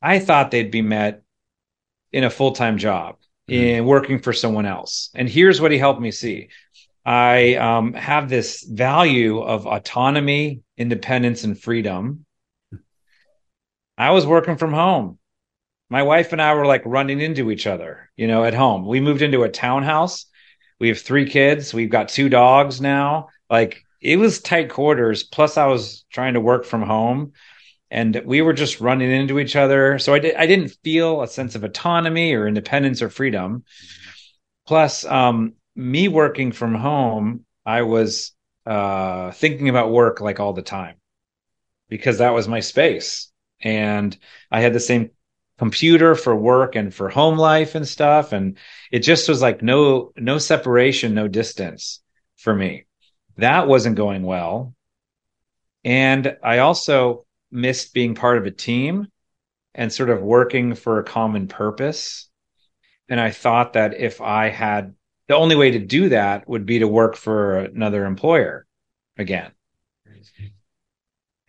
I 0.00 0.20
thought 0.20 0.52
they'd 0.52 0.70
be 0.70 0.82
met 0.82 1.22
in 2.12 2.22
a 2.22 2.30
full 2.30 2.52
time 2.52 2.78
job. 2.78 3.16
In 3.48 3.84
working 3.84 4.18
for 4.20 4.32
someone 4.32 4.66
else. 4.66 5.10
And 5.14 5.28
here's 5.28 5.60
what 5.60 5.72
he 5.72 5.78
helped 5.78 6.00
me 6.00 6.10
see 6.10 6.48
I 7.04 7.54
um, 7.56 7.94
have 7.94 8.28
this 8.28 8.62
value 8.62 9.40
of 9.40 9.66
autonomy, 9.66 10.62
independence, 10.76 11.44
and 11.44 11.60
freedom. 11.60 12.24
I 13.98 14.10
was 14.10 14.26
working 14.26 14.56
from 14.56 14.72
home. 14.72 15.18
My 15.90 16.02
wife 16.02 16.32
and 16.32 16.40
I 16.40 16.54
were 16.54 16.64
like 16.64 16.82
running 16.86 17.20
into 17.20 17.50
each 17.50 17.66
other, 17.66 18.10
you 18.16 18.26
know, 18.26 18.44
at 18.44 18.54
home. 18.54 18.86
We 18.86 19.00
moved 19.00 19.20
into 19.20 19.42
a 19.42 19.48
townhouse. 19.48 20.26
We 20.80 20.88
have 20.88 21.00
three 21.00 21.28
kids. 21.28 21.74
We've 21.74 21.90
got 21.90 22.08
two 22.08 22.28
dogs 22.28 22.80
now. 22.80 23.28
Like 23.50 23.84
it 24.00 24.16
was 24.16 24.40
tight 24.40 24.70
quarters. 24.70 25.22
Plus, 25.22 25.56
I 25.56 25.66
was 25.66 26.04
trying 26.10 26.34
to 26.34 26.40
work 26.40 26.64
from 26.64 26.82
home 26.82 27.32
and 27.92 28.22
we 28.24 28.40
were 28.40 28.54
just 28.54 28.80
running 28.80 29.10
into 29.10 29.38
each 29.38 29.54
other. 29.54 29.98
So 29.98 30.14
I, 30.14 30.18
di- 30.18 30.34
I 30.34 30.46
didn't 30.46 30.74
feel 30.82 31.20
a 31.20 31.28
sense 31.28 31.54
of 31.54 31.62
autonomy 31.62 32.32
or 32.32 32.48
independence 32.48 33.02
or 33.02 33.10
freedom. 33.10 33.64
Plus, 34.66 35.04
um, 35.04 35.52
me 35.76 36.08
working 36.08 36.52
from 36.52 36.74
home, 36.74 37.44
I 37.66 37.82
was 37.82 38.32
uh, 38.64 39.32
thinking 39.32 39.68
about 39.68 39.92
work 39.92 40.22
like 40.22 40.40
all 40.40 40.54
the 40.54 40.62
time 40.62 40.96
because 41.90 42.18
that 42.18 42.32
was 42.32 42.48
my 42.48 42.60
space. 42.60 43.30
And 43.60 44.16
I 44.50 44.62
had 44.62 44.72
the 44.72 44.80
same 44.80 45.10
computer 45.58 46.14
for 46.14 46.34
work 46.34 46.74
and 46.76 46.94
for 46.94 47.10
home 47.10 47.36
life 47.36 47.74
and 47.74 47.86
stuff. 47.86 48.32
And 48.32 48.56
it 48.90 49.00
just 49.00 49.28
was 49.28 49.42
like 49.42 49.62
no, 49.62 50.12
no 50.16 50.38
separation, 50.38 51.12
no 51.12 51.28
distance 51.28 52.00
for 52.38 52.54
me. 52.54 52.86
That 53.36 53.68
wasn't 53.68 53.96
going 53.96 54.22
well. 54.22 54.74
And 55.84 56.38
I 56.42 56.58
also 56.58 57.26
missed 57.52 57.94
being 57.94 58.14
part 58.14 58.38
of 58.38 58.46
a 58.46 58.50
team 58.50 59.08
and 59.74 59.92
sort 59.92 60.10
of 60.10 60.22
working 60.22 60.74
for 60.74 60.98
a 60.98 61.04
common 61.04 61.48
purpose. 61.48 62.28
And 63.08 63.20
I 63.20 63.30
thought 63.30 63.74
that 63.74 63.94
if 63.98 64.20
I 64.20 64.48
had 64.48 64.94
the 65.28 65.36
only 65.36 65.56
way 65.56 65.72
to 65.72 65.78
do 65.78 66.08
that 66.08 66.48
would 66.48 66.66
be 66.66 66.80
to 66.80 66.88
work 66.88 67.16
for 67.16 67.58
another 67.58 68.04
employer 68.04 68.66
again. 69.16 69.52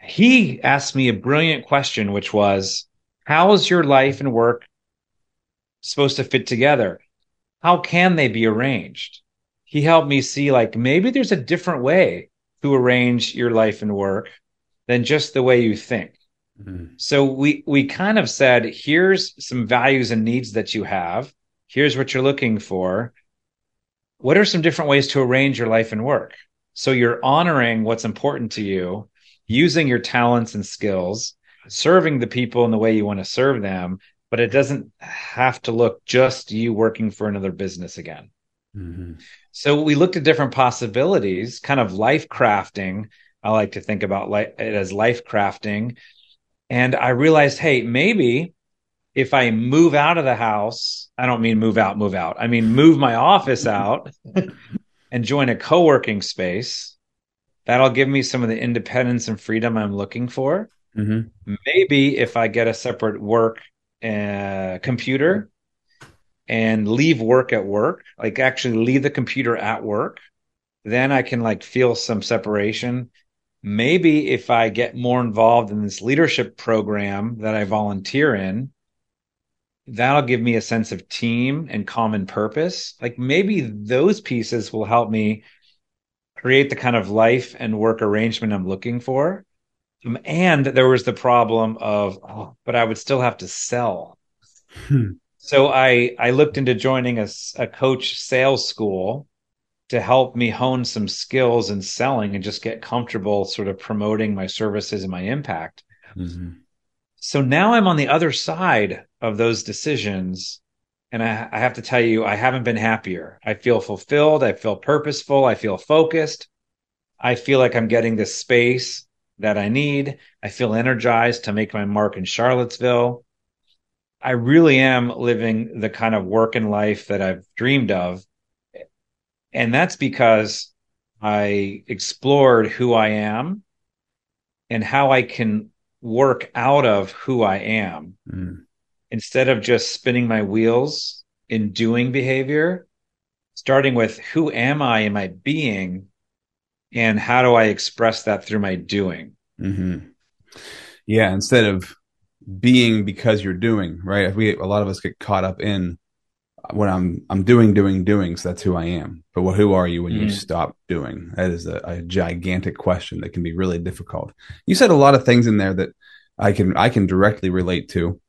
He 0.02 0.62
asked 0.62 0.96
me 0.96 1.08
a 1.08 1.14
brilliant 1.14 1.66
question, 1.66 2.12
which 2.12 2.34
was, 2.34 2.88
How 3.26 3.54
is 3.54 3.70
your 3.70 3.84
life 3.84 4.20
and 4.20 4.34
work 4.34 4.66
supposed 5.82 6.18
to 6.18 6.24
fit 6.24 6.46
together? 6.48 7.00
How 7.62 7.78
can 7.78 8.16
they 8.16 8.28
be 8.28 8.46
arranged? 8.46 9.22
He 9.64 9.82
helped 9.82 10.08
me 10.08 10.22
see, 10.22 10.52
like, 10.52 10.76
maybe 10.76 11.10
there's 11.10 11.32
a 11.32 11.38
different 11.38 11.82
way 11.82 12.30
to 12.62 12.74
arrange 12.74 13.34
your 13.34 13.52
life 13.52 13.82
and 13.82 13.96
work 13.96 14.30
than 14.88 15.04
just 15.04 15.34
the 15.34 15.44
way 15.44 15.62
you 15.62 15.76
think. 15.76 16.16
Mm-hmm. 16.62 16.96
So 16.98 17.26
we 17.26 17.64
we 17.66 17.86
kind 17.86 18.20
of 18.20 18.30
said, 18.30 18.66
here's 18.66 19.34
some 19.44 19.66
values 19.66 20.12
and 20.12 20.24
needs 20.24 20.54
that 20.54 20.76
you 20.76 20.84
have. 20.84 21.34
Here's 21.68 21.98
what 21.98 22.14
you're 22.14 22.24
looking 22.24 22.60
for. 22.60 23.14
What 24.20 24.38
are 24.38 24.46
some 24.46 24.62
different 24.62 24.90
ways 24.90 25.08
to 25.10 25.22
arrange 25.22 25.58
your 25.58 25.68
life 25.68 25.92
and 25.92 26.06
work? 26.06 26.34
So 26.74 26.92
you're 26.92 27.24
honoring 27.24 27.84
what's 27.84 28.06
important 28.06 28.54
to 28.54 28.64
you, 28.64 29.10
using 29.48 29.88
your 29.88 30.00
talents 30.00 30.56
and 30.56 30.66
skills, 30.66 31.36
serving 31.68 32.20
the 32.20 32.28
people 32.28 32.66
in 32.66 32.72
the 32.72 32.78
way 32.78 32.96
you 32.96 33.06
want 33.06 33.20
to 33.20 33.26
serve 33.26 33.62
them, 33.62 34.00
but 34.30 34.40
it 34.40 34.52
doesn't 34.52 34.92
have 35.00 35.62
to 35.64 35.72
look 35.72 36.04
just 36.06 36.52
you 36.52 36.74
working 36.74 37.12
for 37.12 37.28
another 37.28 37.52
business 37.52 37.98
again. 37.98 38.30
Mm-hmm. 38.76 39.14
So 39.52 39.82
we 39.82 39.96
looked 39.96 40.16
at 40.16 40.24
different 40.24 40.54
possibilities, 40.54 41.60
kind 41.60 41.80
of 41.80 41.94
life 41.94 42.28
crafting. 42.28 43.10
I 43.44 43.52
like 43.52 43.74
to 43.74 43.82
think 43.82 44.04
about 44.04 44.32
it 44.32 44.56
as 44.60 44.94
life 44.94 45.26
crafting. 45.26 45.98
And 46.70 46.96
I 46.96 47.10
realized, 47.10 47.60
hey, 47.60 47.82
maybe 47.82 48.54
if 49.14 49.34
I 49.34 49.52
move 49.52 49.94
out 49.94 50.18
of 50.18 50.26
the 50.26 50.36
house, 50.36 51.10
I 51.18 51.26
don't 51.26 51.42
mean 51.42 51.60
move 51.60 51.78
out, 51.78 51.98
move 51.98 52.16
out. 52.16 52.38
I 52.40 52.48
mean 52.48 52.68
move 52.68 52.98
my 52.98 53.16
office 53.16 53.68
out 53.68 54.10
and 55.12 55.24
join 55.24 55.50
a 55.50 55.56
co-working 55.56 56.22
space. 56.22 56.98
That'll 57.66 57.92
give 57.92 58.10
me 58.10 58.24
some 58.24 58.44
of 58.44 58.50
the 58.50 58.60
independence 58.60 59.28
and 59.28 59.40
freedom 59.40 59.78
I'm 59.78 59.96
looking 59.96 60.28
for. 60.28 60.70
Mm-hmm. 60.98 61.56
Maybe 61.66 62.18
if 62.18 62.38
I 62.38 62.48
get 62.48 62.68
a 62.68 62.74
separate 62.74 63.22
work 63.22 63.62
uh, 64.04 64.80
computer 64.82 65.50
and 66.48 66.88
leave 66.88 67.22
work 67.22 67.54
at 67.54 67.66
work, 67.66 68.04
like 68.18 68.40
actually 68.40 68.86
leave 68.86 69.04
the 69.04 69.10
computer 69.10 69.56
at 69.56 69.84
work, 69.84 70.20
then 70.84 71.12
I 71.12 71.22
can 71.22 71.42
like 71.42 71.64
feel 71.64 71.96
some 71.96 72.22
separation. 72.22 73.12
Maybe 73.64 74.30
if 74.30 74.50
I 74.50 74.68
get 74.68 74.96
more 74.96 75.22
involved 75.22 75.72
in 75.72 75.82
this 75.82 76.02
leadership 76.02 76.58
program 76.58 77.38
that 77.40 77.56
I 77.56 77.64
volunteer 77.64 78.36
in, 78.36 78.72
that'll 79.88 80.24
give 80.24 80.42
me 80.42 80.56
a 80.56 80.62
sense 80.62 80.92
of 80.92 81.08
team 81.08 81.70
and 81.72 81.88
common 81.88 82.28
purpose. 82.28 82.96
Like 83.02 83.18
maybe 83.18 83.62
those 83.62 84.20
pieces 84.20 84.74
will 84.74 84.84
help 84.84 85.10
me 85.10 85.44
create 86.38 86.70
the 86.70 86.76
kind 86.76 86.98
of 86.98 87.10
life 87.10 87.56
and 87.58 87.80
work 87.80 88.02
arrangement 88.02 88.52
I'm 88.52 88.68
looking 88.68 89.00
for. 89.00 89.46
Um, 90.06 90.18
and 90.26 90.66
there 90.66 90.90
was 90.90 91.04
the 91.04 91.14
problem 91.14 91.78
of, 91.80 92.20
oh, 92.22 92.58
but 92.66 92.76
I 92.76 92.84
would 92.84 92.98
still 92.98 93.22
have 93.22 93.38
to 93.38 93.48
sell. 93.48 94.18
Hmm. 94.88 95.12
So 95.38 95.68
I 95.68 96.16
I 96.20 96.32
looked 96.32 96.58
into 96.58 96.74
joining 96.74 97.20
a, 97.20 97.28
a 97.58 97.68
coach 97.68 98.20
sales 98.20 98.68
school 98.68 99.28
to 99.90 100.02
help 100.02 100.36
me 100.36 100.50
hone 100.50 100.86
some 100.86 101.08
skills 101.08 101.70
in 101.70 101.82
selling 101.82 102.36
and 102.36 102.44
just 102.44 102.64
get 102.64 102.82
comfortable 102.82 103.46
sort 103.46 103.68
of 103.68 103.80
promoting 103.80 104.34
my 104.34 104.48
services 104.48 105.04
and 105.04 105.12
my 105.12 105.22
impact. 105.22 105.84
Mm-hmm. 106.16 106.52
So 107.18 107.42
now 107.42 107.74
I'm 107.74 107.88
on 107.88 107.96
the 107.96 108.08
other 108.08 108.32
side 108.32 109.06
of 109.22 109.38
those 109.38 109.64
decisions. 109.64 110.62
And 111.12 111.22
I, 111.22 111.48
I, 111.52 111.60
have 111.60 111.74
to 111.74 111.82
tell 111.82 112.02
you, 112.02 112.26
I 112.26 112.36
haven't 112.36 112.64
been 112.64 112.76
happier. 112.76 113.40
I 113.46 113.54
feel 113.54 113.80
fulfilled. 113.80 114.44
I 114.44 114.54
feel 114.54 114.76
purposeful. 114.76 115.46
I 115.46 115.56
feel 115.56 115.78
focused. 115.78 116.48
I 117.20 117.36
feel 117.36 117.60
like 117.60 117.76
I'm 117.76 117.88
getting 117.88 118.16
the 118.16 118.26
space 118.26 119.06
that 119.40 119.58
I 119.58 119.70
need. 119.70 120.18
I 120.42 120.50
feel 120.50 120.74
energized 120.74 121.46
to 121.46 121.54
make 121.54 121.74
my 121.74 121.86
mark 121.86 122.18
in 122.18 122.26
Charlottesville. 122.26 123.24
I 124.22 124.32
really 124.32 124.80
am 124.80 125.10
living 125.10 125.80
the 125.80 125.90
kind 125.90 126.16
of 126.16 126.26
work 126.26 126.56
and 126.56 126.72
life 126.72 127.08
that 127.08 127.22
I've 127.22 127.46
dreamed 127.56 127.92
of. 127.92 128.26
And 129.54 129.74
that's 129.74 129.96
because 129.96 130.72
I 131.22 131.84
explored 131.88 132.68
who 132.68 132.94
I 132.94 133.10
am 133.10 133.64
and 134.70 134.84
how 134.84 135.12
I 135.12 135.22
can 135.24 135.70
work 136.02 136.52
out 136.54 136.86
of 136.86 137.12
who 137.12 137.44
I 137.44 137.58
am 137.58 138.16
mm. 138.30 138.58
instead 139.12 139.48
of 139.48 139.62
just 139.62 139.94
spinning 139.94 140.28
my 140.28 140.42
wheels 140.42 141.24
in 141.48 141.72
doing 141.72 142.12
behavior, 142.12 142.88
starting 143.54 143.96
with 143.96 144.18
who 144.20 144.52
am 144.52 144.82
I 144.82 145.00
in 145.00 145.14
my 145.14 145.28
being 145.28 146.08
and 146.94 147.20
how 147.20 147.42
do 147.42 147.54
I 147.54 147.66
express 147.66 148.24
that 148.24 148.46
through 148.46 148.60
my 148.60 148.76
doing? 148.76 149.36
Mm-hmm. 149.60 150.10
Yeah, 151.06 151.34
instead 151.34 151.66
of 151.66 151.96
being 152.60 153.06
because 153.06 153.44
you're 153.44 153.54
doing, 153.54 154.00
right? 154.04 154.36
We 154.36 154.56
a 154.56 154.66
lot 154.66 154.82
of 154.82 154.88
us 154.88 155.00
get 155.00 155.20
caught 155.20 155.44
up 155.44 155.62
in 155.62 155.98
when 156.72 156.90
I'm 156.90 157.26
I'm 157.30 157.44
doing 157.44 157.74
doing 157.74 158.04
doing, 158.04 158.38
so 158.38 158.50
that's 158.50 158.62
who 158.62 158.76
I 158.76 158.86
am. 158.86 159.24
But 159.34 159.42
what, 159.42 159.56
who 159.56 159.74
are 159.74 159.88
you 159.88 160.04
when 160.04 160.14
mm. 160.14 160.22
you 160.22 160.30
stop 160.30 160.78
doing? 160.88 161.32
That 161.36 161.52
is 161.52 161.68
a, 161.68 161.82
a, 161.84 162.02
gigantic 162.02 162.78
question 162.78 163.22
that 163.22 163.34
can 163.34 163.44
be 163.44 163.54
really 163.54 163.80
difficult. 163.80 164.32
You 164.66 164.76
said 164.76 164.90
a 164.90 164.96
lot 164.96 165.16
of 165.16 165.26
things 165.26 165.48
in 165.48 165.58
there 165.58 165.74
that 165.74 165.90
I 166.38 166.54
can 166.54 166.78
I 166.78 166.90
can 166.90 167.06
directly 167.06 167.50
relate 167.50 167.90
to. 167.90 168.20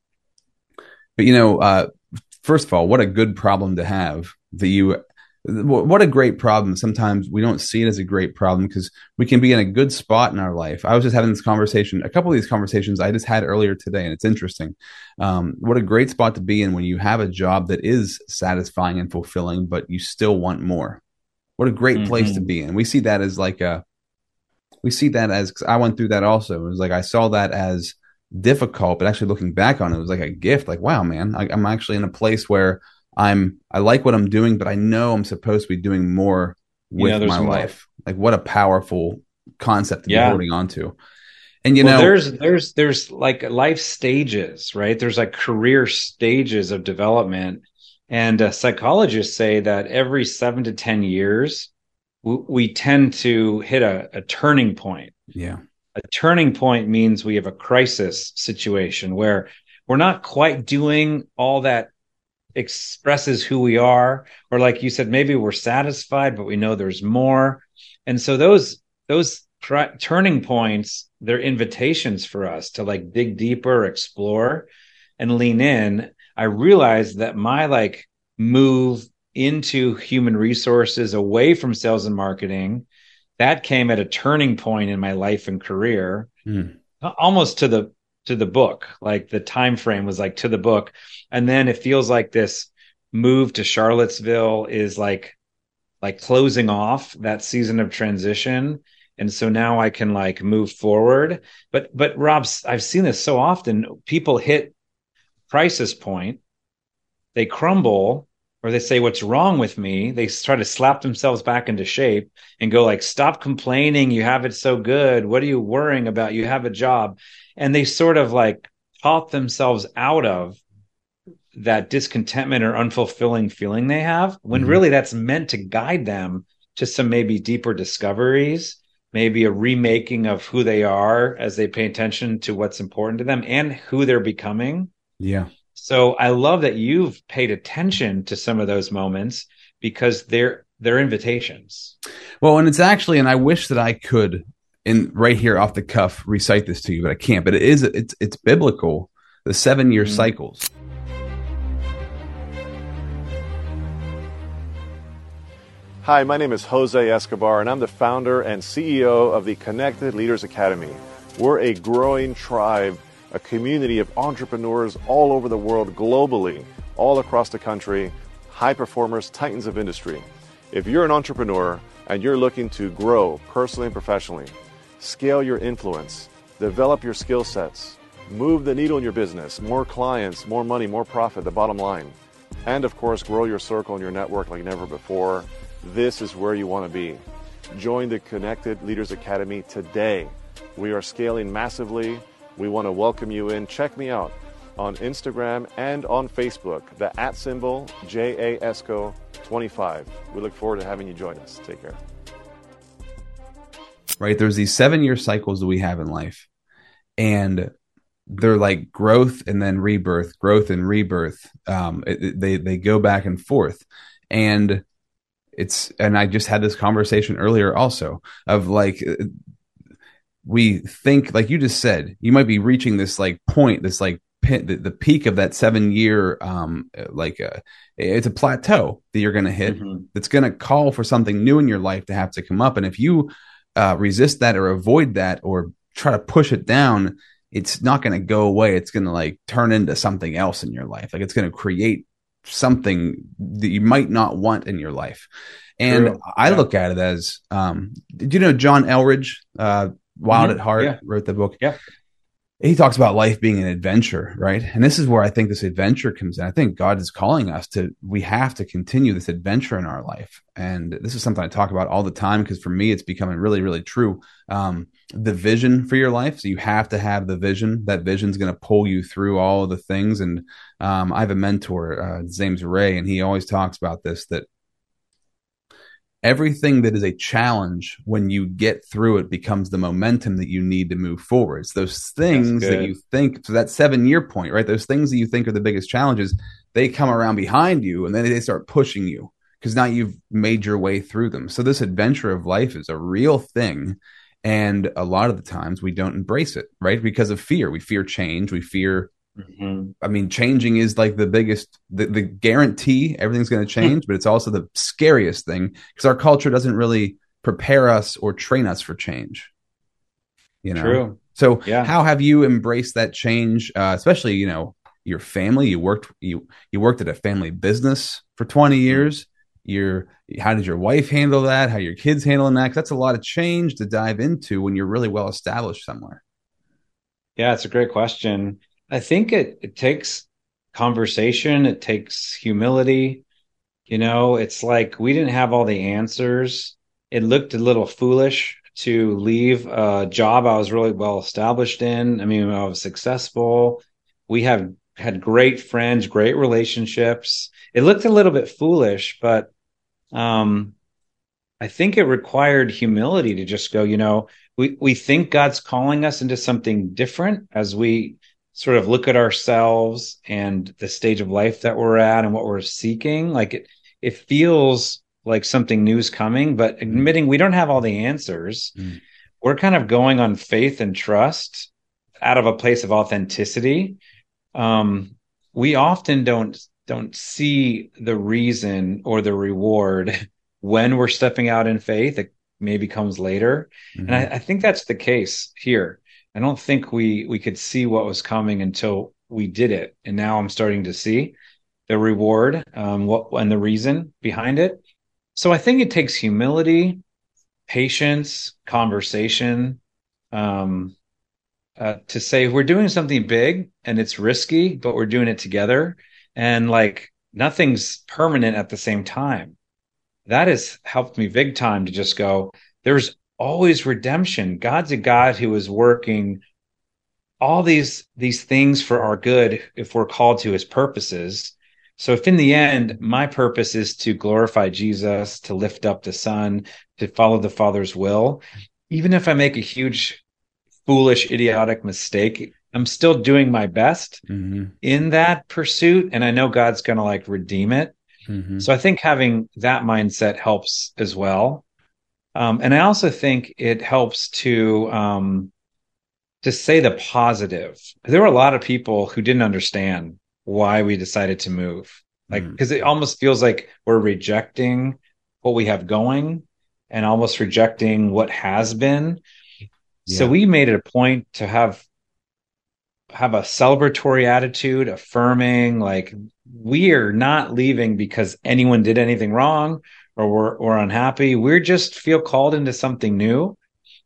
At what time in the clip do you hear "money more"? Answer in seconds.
180.64-181.04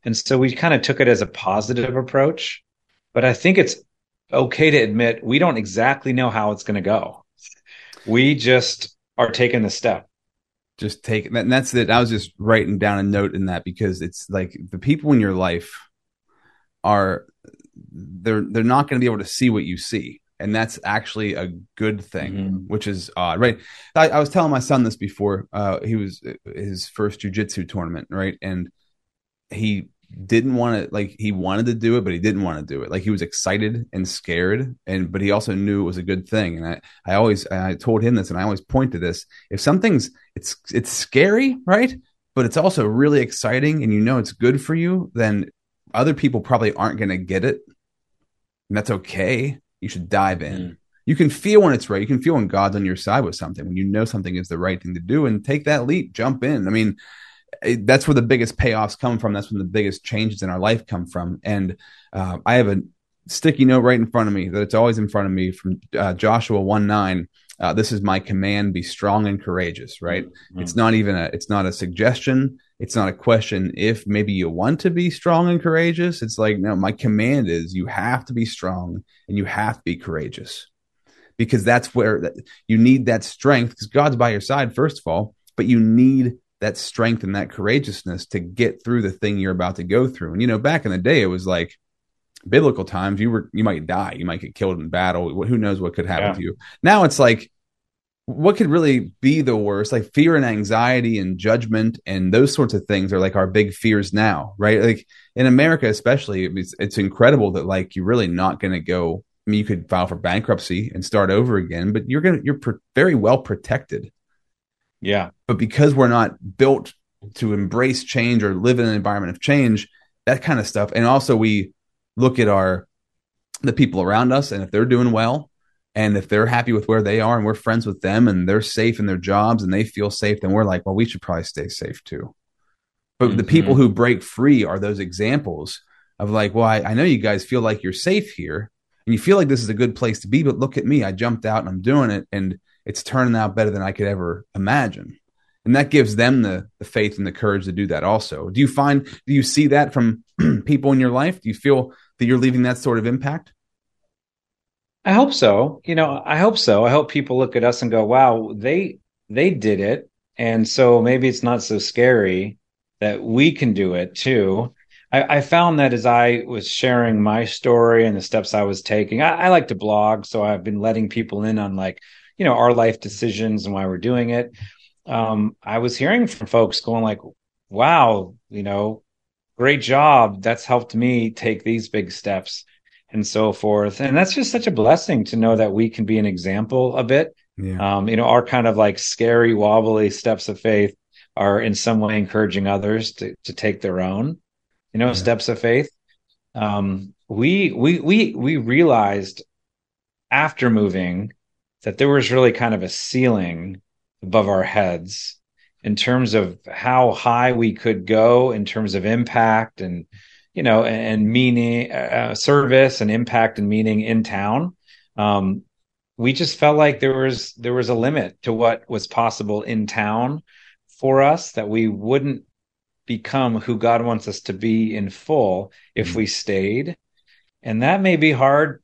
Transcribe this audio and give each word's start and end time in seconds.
and 0.05 0.16
so 0.16 0.38
we 0.38 0.53
kind 0.53 0.75
of 0.75 0.83
took 0.83 1.01
it 1.01 1.09
as 1.09 1.21
a 1.21 1.27
positive 1.27 1.97
approach. 1.97 2.62
But 3.12 3.25
I 3.25 3.33
think 3.33 3.59
it's 3.59 3.77
okay 4.33 4.71
to 4.71 4.79
admit 4.79 5.25
we 5.25 5.38
don't 5.38 5.57
exactly 5.57 6.12
know 6.12 6.31
how 6.31 6.53
it's 6.53 6.62
going 6.62 6.77
to 6.77 6.81
go. 6.81 7.25
We 8.07 8.35
just 8.35 8.97
are 9.16 9.31
taking 9.31 9.62
the 9.62 9.71
step. 9.71 10.09
Just 10.79 11.05
take 11.05 11.27
and 11.27 11.51
that's 11.51 11.75
it. 11.75 11.90
I 11.90 11.99
was 12.01 12.11
just 12.11 12.33
writing 12.38 12.79
down 12.79 12.99
a 12.99 13.03
note 13.03 13.35
in 13.35 13.47
that 13.47 13.64
because 13.64 14.01
it's 14.01 14.31
like 14.31 14.57
the 14.71 14.79
people 14.79 15.12
in 15.12 15.21
your 15.21 15.35
life 15.35 15.73
are 16.85 17.27
they're 17.92 18.44
they're 18.49 18.62
not 18.62 18.88
going 18.88 19.01
to 19.01 19.05
be 19.05 19.11
able 19.12 19.18
to 19.18 19.25
see 19.25 19.51
what 19.51 19.64
you 19.64 19.77
see 19.77 20.21
and 20.40 20.55
that's 20.55 20.79
actually 20.85 21.35
a 21.35 21.53
good 21.77 22.05
thing, 22.05 22.33
mm-hmm. 22.33 22.57
which 22.68 22.87
is 22.87 23.11
odd, 23.16 23.40
right? 23.40 23.59
I, 23.94 24.09
I, 24.11 24.20
was 24.20 24.29
telling 24.29 24.51
my 24.51 24.61
son 24.61 24.85
this 24.85 24.96
before. 24.96 25.48
Uh, 25.53 25.81
he 25.85 25.96
was 25.96 26.22
his 26.55 26.88
first 26.88 27.20
jujitsu 27.20 27.68
tournament, 27.68 28.09
right? 28.11 28.38
And 28.40 28.68
he 29.51 29.88
didn't 30.24 30.55
want 30.55 30.85
to 30.85 30.94
like 30.94 31.14
he 31.18 31.33
wanted 31.33 31.66
to 31.66 31.74
do 31.74 31.98
it 31.98 32.05
but 32.05 32.14
he 32.14 32.18
didn't 32.18 32.42
want 32.42 32.59
to 32.59 32.64
do 32.64 32.83
it 32.83 32.90
like 32.90 33.03
he 33.03 33.11
was 33.11 33.20
excited 33.20 33.87
and 33.92 34.09
scared 34.09 34.74
and 34.87 35.12
but 35.12 35.20
he 35.20 35.31
also 35.31 35.55
knew 35.55 35.83
it 35.83 35.85
was 35.85 35.98
a 35.98 36.03
good 36.03 36.27
thing 36.27 36.57
and 36.57 36.66
i 36.66 36.81
i 37.07 37.14
always 37.14 37.46
i 37.48 37.74
told 37.74 38.03
him 38.03 38.14
this 38.14 38.31
and 38.31 38.38
i 38.38 38.42
always 38.42 38.61
point 38.61 38.92
to 38.92 38.98
this 38.98 39.27
if 39.51 39.61
something's 39.61 40.11
it's 40.35 40.57
it's 40.72 40.90
scary 40.90 41.59
right 41.66 41.94
but 42.35 42.46
it's 42.46 42.57
also 42.57 42.87
really 42.87 43.20
exciting 43.20 43.83
and 43.83 43.92
you 43.92 44.01
know 44.01 44.18
it's 44.18 44.33
good 44.33 44.62
for 44.62 44.74
you 44.74 45.11
then 45.14 45.44
other 45.92 46.14
people 46.14 46.40
probably 46.40 46.72
aren't 46.72 46.98
going 46.98 47.11
to 47.11 47.18
get 47.18 47.44
it 47.44 47.61
and 48.70 48.77
that's 48.77 48.90
okay 48.90 49.59
you 49.81 49.88
should 49.88 50.09
dive 50.09 50.43
in 50.43 50.61
mm. 50.61 50.77
you 51.07 51.17
can 51.17 51.31
feel 51.31 51.62
when 51.62 51.73
it's 51.73 51.91
right 51.91 52.01
you 52.01 52.07
can 52.07 52.23
feel 52.23 52.35
when 52.35 52.49
god's 52.49 52.77
on 52.77 52.85
your 52.85 52.97
side 52.97 53.25
with 53.25 53.35
something 53.35 53.64
when 53.67 53.77
you 53.77 53.85
know 53.85 54.05
something 54.05 54.37
is 54.37 54.49
the 54.49 54.59
right 54.59 54.83
thing 54.83 54.95
to 54.95 55.01
do 55.01 55.27
and 55.27 55.45
take 55.45 55.64
that 55.64 55.87
leap 55.87 56.12
jump 56.12 56.43
in 56.45 56.67
i 56.67 56.71
mean 56.71 56.97
that's 57.62 58.07
where 58.07 58.14
the 58.14 58.23
biggest 58.23 58.57
payoffs 58.57 58.99
come 58.99 59.19
from. 59.19 59.33
That's 59.33 59.51
when 59.51 59.59
the 59.59 59.64
biggest 59.64 60.05
changes 60.05 60.43
in 60.43 60.51
our 60.51 60.59
life 60.59 60.87
come 60.87 61.07
from. 61.07 61.41
And 61.43 61.77
uh, 62.12 62.38
I 62.45 62.55
have 62.55 62.69
a 62.69 62.83
sticky 63.27 63.64
note 63.64 63.81
right 63.81 63.99
in 63.99 64.11
front 64.11 64.29
of 64.29 64.35
me 64.35 64.49
that 64.49 64.62
it's 64.62 64.75
always 64.75 64.99
in 64.99 65.09
front 65.09 65.27
of 65.27 65.33
me 65.33 65.53
from 65.53 65.81
uh, 65.97 66.14
Joshua 66.14 66.61
1 66.61 66.87
9. 66.87 67.29
Uh, 67.61 67.73
this 67.73 67.91
is 67.91 68.01
my 68.01 68.21
command 68.21 68.73
be 68.73 68.85
strong 68.85 69.27
and 69.27 69.43
courageous 69.43 70.01
right 70.01 70.25
mm-hmm. 70.25 70.61
it's 70.61 70.77
not 70.77 70.95
even 70.95 71.17
a 71.17 71.29
it's 71.33 71.51
not 71.51 71.67
a 71.67 71.73
suggestion 71.73 72.57
it's 72.81 72.95
not 72.95 73.09
a 73.09 73.12
question 73.12 73.73
if 73.77 74.07
maybe 74.07 74.33
you 74.33 74.49
want 74.49 74.81
to 74.81 74.91
be 74.91 75.11
strong 75.11 75.49
and 75.49 75.62
courageous 75.62 76.23
it's 76.23 76.38
like 76.38 76.59
no 76.59 76.77
my 76.77 76.93
command 76.93 77.49
is 77.49 77.75
you 77.75 77.87
have 77.87 78.25
to 78.25 78.33
be 78.33 78.45
strong 78.45 79.03
and 79.29 79.37
you 79.37 79.45
have 79.45 79.77
to 79.77 79.83
be 79.85 79.97
courageous 79.97 80.69
because 81.37 81.64
that's 81.64 81.95
where 81.95 82.33
you 82.67 82.79
need 82.79 83.07
that 83.07 83.25
strength 83.25 83.71
because 83.71 83.87
god's 83.87 84.17
by 84.17 84.31
your 84.31 84.41
side 84.41 84.75
first 84.75 84.99
of 84.99 85.07
all 85.07 85.35
but 85.57 85.67
you 85.67 85.81
need 85.81 86.38
that 86.61 86.77
strength 86.77 87.23
and 87.23 87.35
that 87.37 87.51
courageousness 87.51 88.27
to 88.27 88.41
get 88.41 88.83
through 88.83 89.03
the 89.03 89.11
thing 89.11 89.38
you're 89.38 89.53
about 89.53 89.77
to 89.77 89.85
go 89.85 90.09
through. 90.09 90.33
And 90.33 90.41
you 90.41 90.49
know, 90.49 90.59
back 90.59 90.85
in 90.85 90.91
the 90.91 90.99
day, 90.99 91.23
it 91.23 91.27
was 91.27 91.47
like 91.47 91.77
biblical 92.49 92.85
times. 92.85 93.21
You 93.21 93.31
were 93.31 93.51
you 93.53 93.64
might 93.64 93.87
die, 93.87 94.14
you 94.17 94.25
might 94.25 94.41
get 94.41 94.55
killed 94.55 94.81
in 94.81 94.88
battle. 94.88 95.45
Who 95.45 95.59
knows 95.59 95.81
what 95.81 95.95
could 95.95 96.07
happen 96.07 96.29
yeah. 96.29 96.35
to 96.35 96.43
you? 96.43 96.57
Now 96.83 97.05
it's 97.05 97.19
like, 97.19 97.51
what 98.29 98.57
could 98.57 98.69
really 98.69 99.12
be 99.21 99.41
the 99.41 99.57
worst? 99.57 99.93
Like 99.93 100.12
fear 100.12 100.37
and 100.37 100.45
anxiety 100.45 101.19
and 101.19 101.38
judgment 101.38 101.99
and 102.07 102.33
those 102.33 102.55
sorts 102.55 102.75
of 102.75 102.85
things 102.85 103.12
are 103.12 103.19
like 103.19 103.37
our 103.37 103.47
big 103.47 103.73
fears 103.73 104.12
now, 104.12 104.55
right? 104.59 104.83
Like 104.83 105.07
in 105.35 105.47
America, 105.47 105.87
especially, 105.87 106.45
it's, 106.45 106.75
it's 106.79 106.99
incredible 106.99 107.53
that 107.53 107.67
like 107.67 107.97
you're 107.97 108.05
really 108.05 108.27
not 108.27 108.61
going 108.61 108.73
to 108.73 108.81
go. 108.81 109.25
I 109.47 109.51
mean, 109.51 109.59
you 109.59 109.64
could 109.64 109.88
file 109.88 110.07
for 110.07 110.17
bankruptcy 110.17 110.91
and 110.95 111.05
start 111.05 111.31
over 111.31 111.57
again, 111.57 111.93
but 111.93 112.09
you're 112.09 112.21
gonna 112.21 112.41
you're 112.45 112.61
very 112.95 113.14
well 113.14 113.38
protected 113.38 114.12
yeah. 115.01 115.31
But 115.47 115.59
because 115.59 115.95
we're 115.95 116.09
not 116.09 116.57
built 116.57 116.93
to 117.35 117.53
embrace 117.53 118.05
change 118.05 118.43
or 118.43 118.55
live 118.55 118.79
in 118.79 118.87
an 118.87 118.95
environment 118.95 119.35
of 119.35 119.41
change, 119.41 119.88
that 120.27 120.43
kind 120.43 120.61
of 120.61 120.67
stuff. 120.67 120.93
And 120.95 121.05
also 121.05 121.37
we 121.37 121.73
look 122.17 122.38
at 122.38 122.49
our 122.49 122.87
the 123.62 123.73
people 123.73 124.01
around 124.01 124.33
us 124.33 124.53
and 124.53 124.62
if 124.62 124.71
they're 124.71 124.85
doing 124.85 125.11
well 125.11 125.48
and 125.99 126.17
if 126.17 126.29
they're 126.29 126.47
happy 126.47 126.73
with 126.73 126.87
where 126.87 127.03
they 127.03 127.21
are 127.21 127.37
and 127.37 127.45
we're 127.45 127.55
friends 127.55 127.85
with 127.85 128.03
them 128.03 128.29
and 128.29 128.49
they're 128.49 128.63
safe 128.63 129.01
in 129.01 129.07
their 129.07 129.17
jobs 129.17 129.65
and 129.65 129.75
they 129.75 129.83
feel 129.83 130.13
safe, 130.13 130.41
then 130.41 130.53
we're 130.53 130.63
like, 130.63 130.87
well, 130.87 130.95
we 130.95 131.05
should 131.05 131.21
probably 131.21 131.43
stay 131.43 131.67
safe 131.67 132.05
too. 132.05 132.37
But 133.19 133.31
mm-hmm. 133.31 133.39
the 133.39 133.43
people 133.45 133.75
who 133.75 133.89
break 133.89 134.23
free 134.23 134.65
are 134.65 134.79
those 134.79 135.01
examples 135.01 135.83
of 136.21 136.31
like, 136.31 136.55
well, 136.55 136.69
I, 136.69 136.83
I 136.83 136.95
know 136.95 137.03
you 137.03 137.19
guys 137.19 137.45
feel 137.45 137.63
like 137.63 137.83
you're 137.83 137.93
safe 137.93 138.31
here 138.35 138.71
and 139.09 139.13
you 139.13 139.19
feel 139.19 139.37
like 139.37 139.49
this 139.49 139.61
is 139.61 139.71
a 139.71 139.75
good 139.75 139.97
place 139.97 140.21
to 140.21 140.29
be, 140.29 140.45
but 140.45 140.61
look 140.61 140.77
at 140.79 140.87
me. 140.87 141.03
I 141.03 141.11
jumped 141.11 141.45
out 141.45 141.59
and 141.59 141.69
I'm 141.69 141.83
doing 141.83 142.13
it. 142.13 142.29
And 142.31 142.61
it's 142.87 143.03
turning 143.03 143.35
out 143.35 143.57
better 143.57 143.71
than 143.71 143.83
I 143.83 143.91
could 143.91 144.07
ever 144.07 144.47
imagine. 144.55 145.19
And 145.65 145.75
that 145.75 145.91
gives 145.91 146.15
them 146.15 146.43
the, 146.43 146.69
the 146.79 146.85
faith 146.85 147.19
and 147.19 147.27
the 147.27 147.33
courage 147.33 147.65
to 147.65 147.73
do 147.73 147.89
that 147.89 148.05
also. 148.05 148.51
Do 148.51 148.61
you 148.61 148.69
find, 148.69 149.05
do 149.27 149.35
you 149.35 149.43
see 149.43 149.67
that 149.67 149.93
from 149.93 150.23
people 150.65 150.93
in 150.93 151.01
your 151.01 151.11
life? 151.11 151.41
Do 151.41 151.49
you 151.49 151.57
feel 151.57 151.93
that 152.21 152.27
you're 152.27 152.39
leaving 152.39 152.63
that 152.63 152.79
sort 152.79 152.99
of 152.99 153.07
impact? 153.07 153.53
I 155.05 155.13
hope 155.13 155.33
so. 155.33 155.81
You 155.85 155.95
know, 155.95 156.23
I 156.25 156.37
hope 156.39 156.59
so. 156.59 156.85
I 156.85 156.91
hope 156.91 157.11
people 157.11 157.39
look 157.39 157.57
at 157.57 157.65
us 157.65 157.83
and 157.83 157.91
go, 157.91 158.05
wow, 158.05 158.53
they, 158.55 158.99
they 159.29 159.51
did 159.51 159.81
it. 159.81 160.11
And 160.37 160.69
so 160.69 161.01
maybe 161.01 161.29
it's 161.29 161.43
not 161.43 161.63
so 161.63 161.79
scary 161.79 162.59
that 163.01 163.23
we 163.23 163.53
can 163.53 163.73
do 163.73 163.95
it 163.95 164.15
too. 164.15 164.75
I, 165.11 165.39
I, 165.39 165.41
found 165.41 165.79
that 165.79 165.95
as 165.95 166.05
I 166.05 166.43
was 166.47 166.69
sharing 166.69 167.23
my 167.23 167.47
story 167.47 168.07
and 168.07 168.17
the 168.17 168.21
steps 168.21 168.53
I 168.53 168.63
was 168.63 168.83
taking, 168.83 169.23
I, 169.23 169.45
I, 169.45 169.49
like 169.49 169.69
to 169.69 169.75
blog, 169.75 170.27
so 170.27 170.43
I've 170.43 170.63
been 170.63 170.81
letting 170.81 171.09
people 171.09 171.45
in 171.45 171.59
on 171.59 171.77
like 171.77 171.99
you 172.39 172.45
know 172.45 172.55
our 172.55 172.73
life 172.73 173.01
decisions 173.01 173.67
and 173.67 173.75
why 173.75 173.85
we're 173.87 173.99
doing 173.99 174.31
it 174.31 174.53
um, 175.07 175.57
i 175.63 175.79
was 175.79 175.97
hearing 175.97 176.27
from 176.27 176.47
folks 176.47 176.81
going 176.81 177.03
like 177.03 177.19
wow 177.69 178.35
you 178.49 178.63
know 178.63 179.03
great 179.59 179.83
job 179.83 180.41
that's 180.41 180.65
helped 180.65 180.95
me 180.95 181.31
take 181.31 181.65
these 181.65 181.89
big 181.89 182.11
steps 182.13 182.65
and 183.11 183.27
so 183.27 183.53
forth 183.53 184.01
and 184.01 184.16
that's 184.16 184.35
just 184.35 184.53
such 184.53 184.66
a 184.66 184.73
blessing 184.73 185.25
to 185.25 185.37
know 185.37 185.57
that 185.57 185.73
we 185.73 185.88
can 185.88 186.05
be 186.05 186.18
an 186.18 186.27
example 186.27 186.97
of 186.97 187.11
it 187.11 187.35
yeah. 187.57 187.97
um, 187.97 188.09
you 188.09 188.16
know 188.16 188.25
our 188.25 188.44
kind 188.44 188.66
of 188.66 188.77
like 188.77 188.99
scary 188.99 189.55
wobbly 189.55 190.11
steps 190.11 190.49
of 190.49 190.61
faith 190.61 190.94
are 191.37 191.61
in 191.61 191.75
some 191.75 192.01
way 192.01 192.18
encouraging 192.18 192.66
others 192.66 193.12
to, 193.12 193.35
to 193.44 193.53
take 193.53 193.81
their 193.81 194.01
own 194.01 194.38
you 194.92 194.99
know 194.99 195.09
yeah. 195.09 195.12
steps 195.12 195.49
of 195.49 195.59
faith 195.59 195.90
um, 196.55 197.14
we 197.29 197.73
we 197.73 198.01
we 198.01 198.35
we 198.35 198.57
realized 198.57 199.42
after 200.31 200.71
moving 200.71 201.33
that 201.85 201.99
there 201.99 202.09
was 202.09 202.31
really 202.31 202.53
kind 202.53 202.75
of 202.75 202.83
a 202.83 202.88
ceiling 202.88 203.81
above 204.23 204.49
our 204.49 204.62
heads 204.62 205.38
in 205.83 205.94
terms 205.94 206.35
of 206.35 206.59
how 206.66 207.12
high 207.12 207.53
we 207.53 207.73
could 207.73 208.07
go 208.07 208.51
in 208.51 208.64
terms 208.64 208.94
of 208.94 209.07
impact 209.07 209.81
and 209.81 210.07
you 210.59 210.64
know 210.64 210.83
and 210.83 211.31
meaning 211.31 211.92
uh, 211.92 212.35
service 212.35 213.01
and 213.01 213.12
impact 213.12 213.61
and 213.61 213.68
meaning 213.68 214.01
in 214.01 214.25
town. 214.25 214.75
Um, 215.16 215.62
we 216.16 216.33
just 216.33 216.59
felt 216.59 216.77
like 216.77 216.99
there 216.99 217.16
was 217.16 217.53
there 217.53 217.73
was 217.73 217.90
a 217.90 217.94
limit 217.94 218.42
to 218.42 218.53
what 218.53 218.83
was 218.90 219.07
possible 219.07 219.62
in 219.62 219.87
town 219.87 220.42
for 220.99 221.23
us 221.23 221.53
that 221.53 221.68
we 221.68 221.87
wouldn't 221.87 222.42
become 223.07 223.61
who 223.61 223.79
God 223.79 224.05
wants 224.05 224.27
us 224.27 224.40
to 224.42 224.53
be 224.53 224.97
in 224.97 225.11
full 225.11 225.71
if 225.94 226.09
mm-hmm. 226.09 226.18
we 226.18 226.27
stayed. 226.27 226.97
And 227.62 227.85
that 227.85 228.01
may 228.01 228.16
be 228.16 228.33
hard 228.33 228.83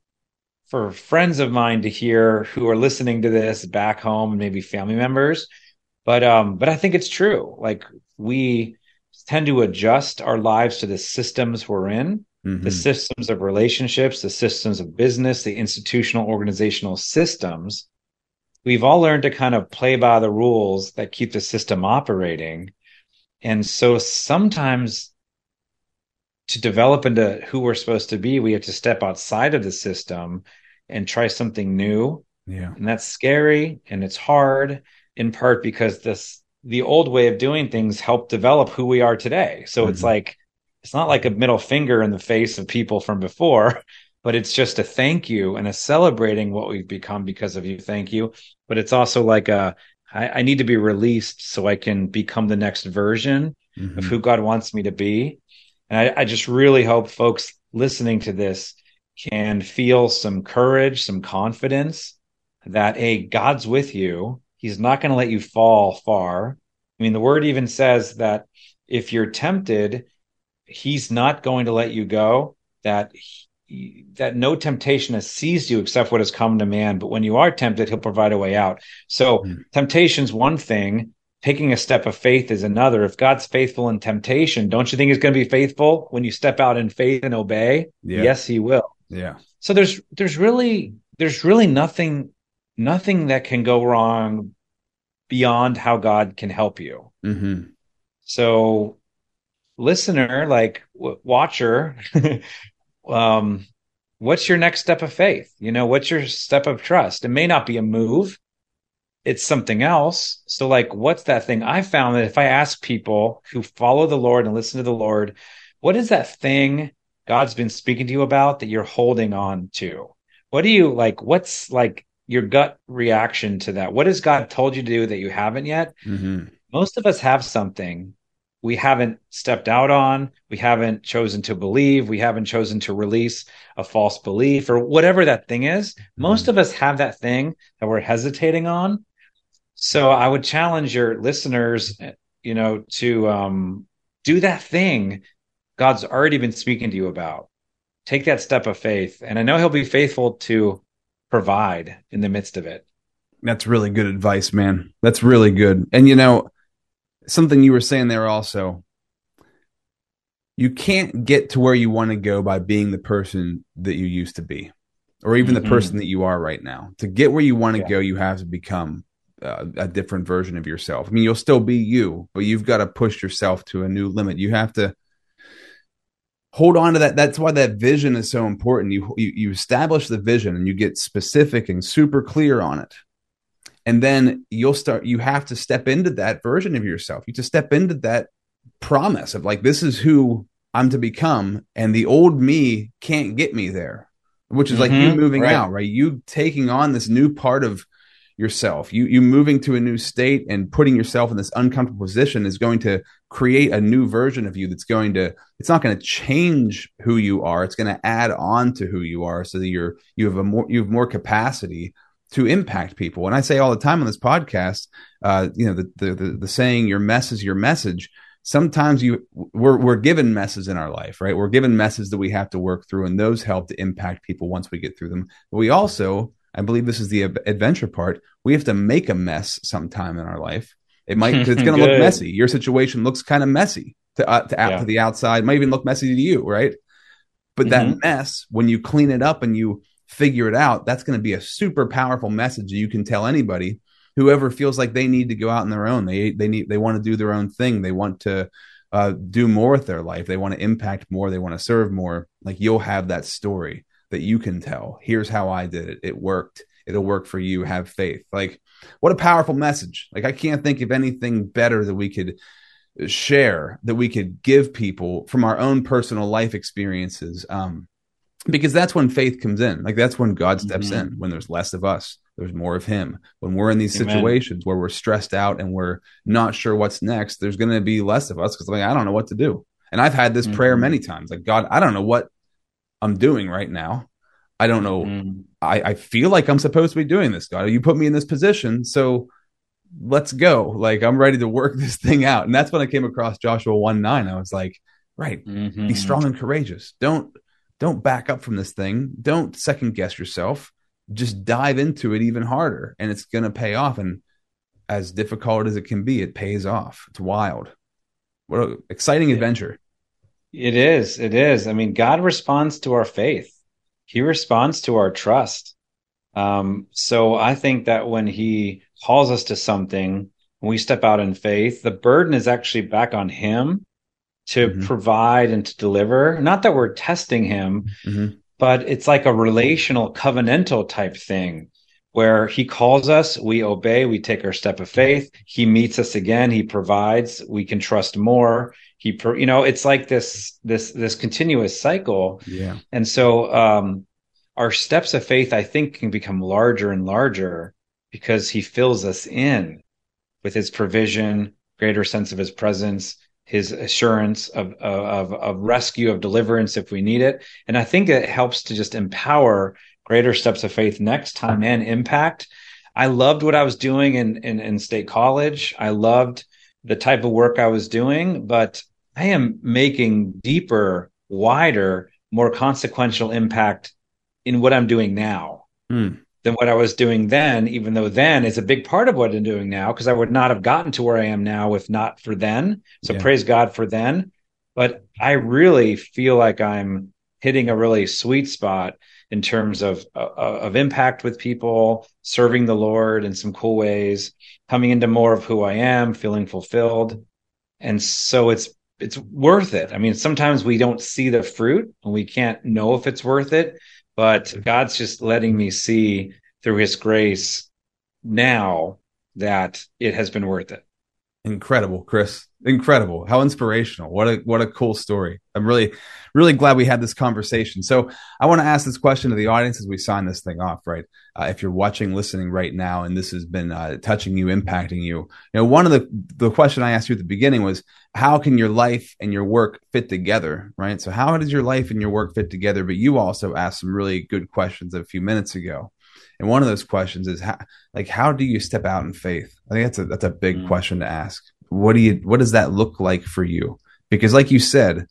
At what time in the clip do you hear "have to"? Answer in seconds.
28.53-28.73, 168.15-168.45, 174.51-174.95, 185.19-185.55, 187.31-187.43, 222.29-222.59, 228.53-228.73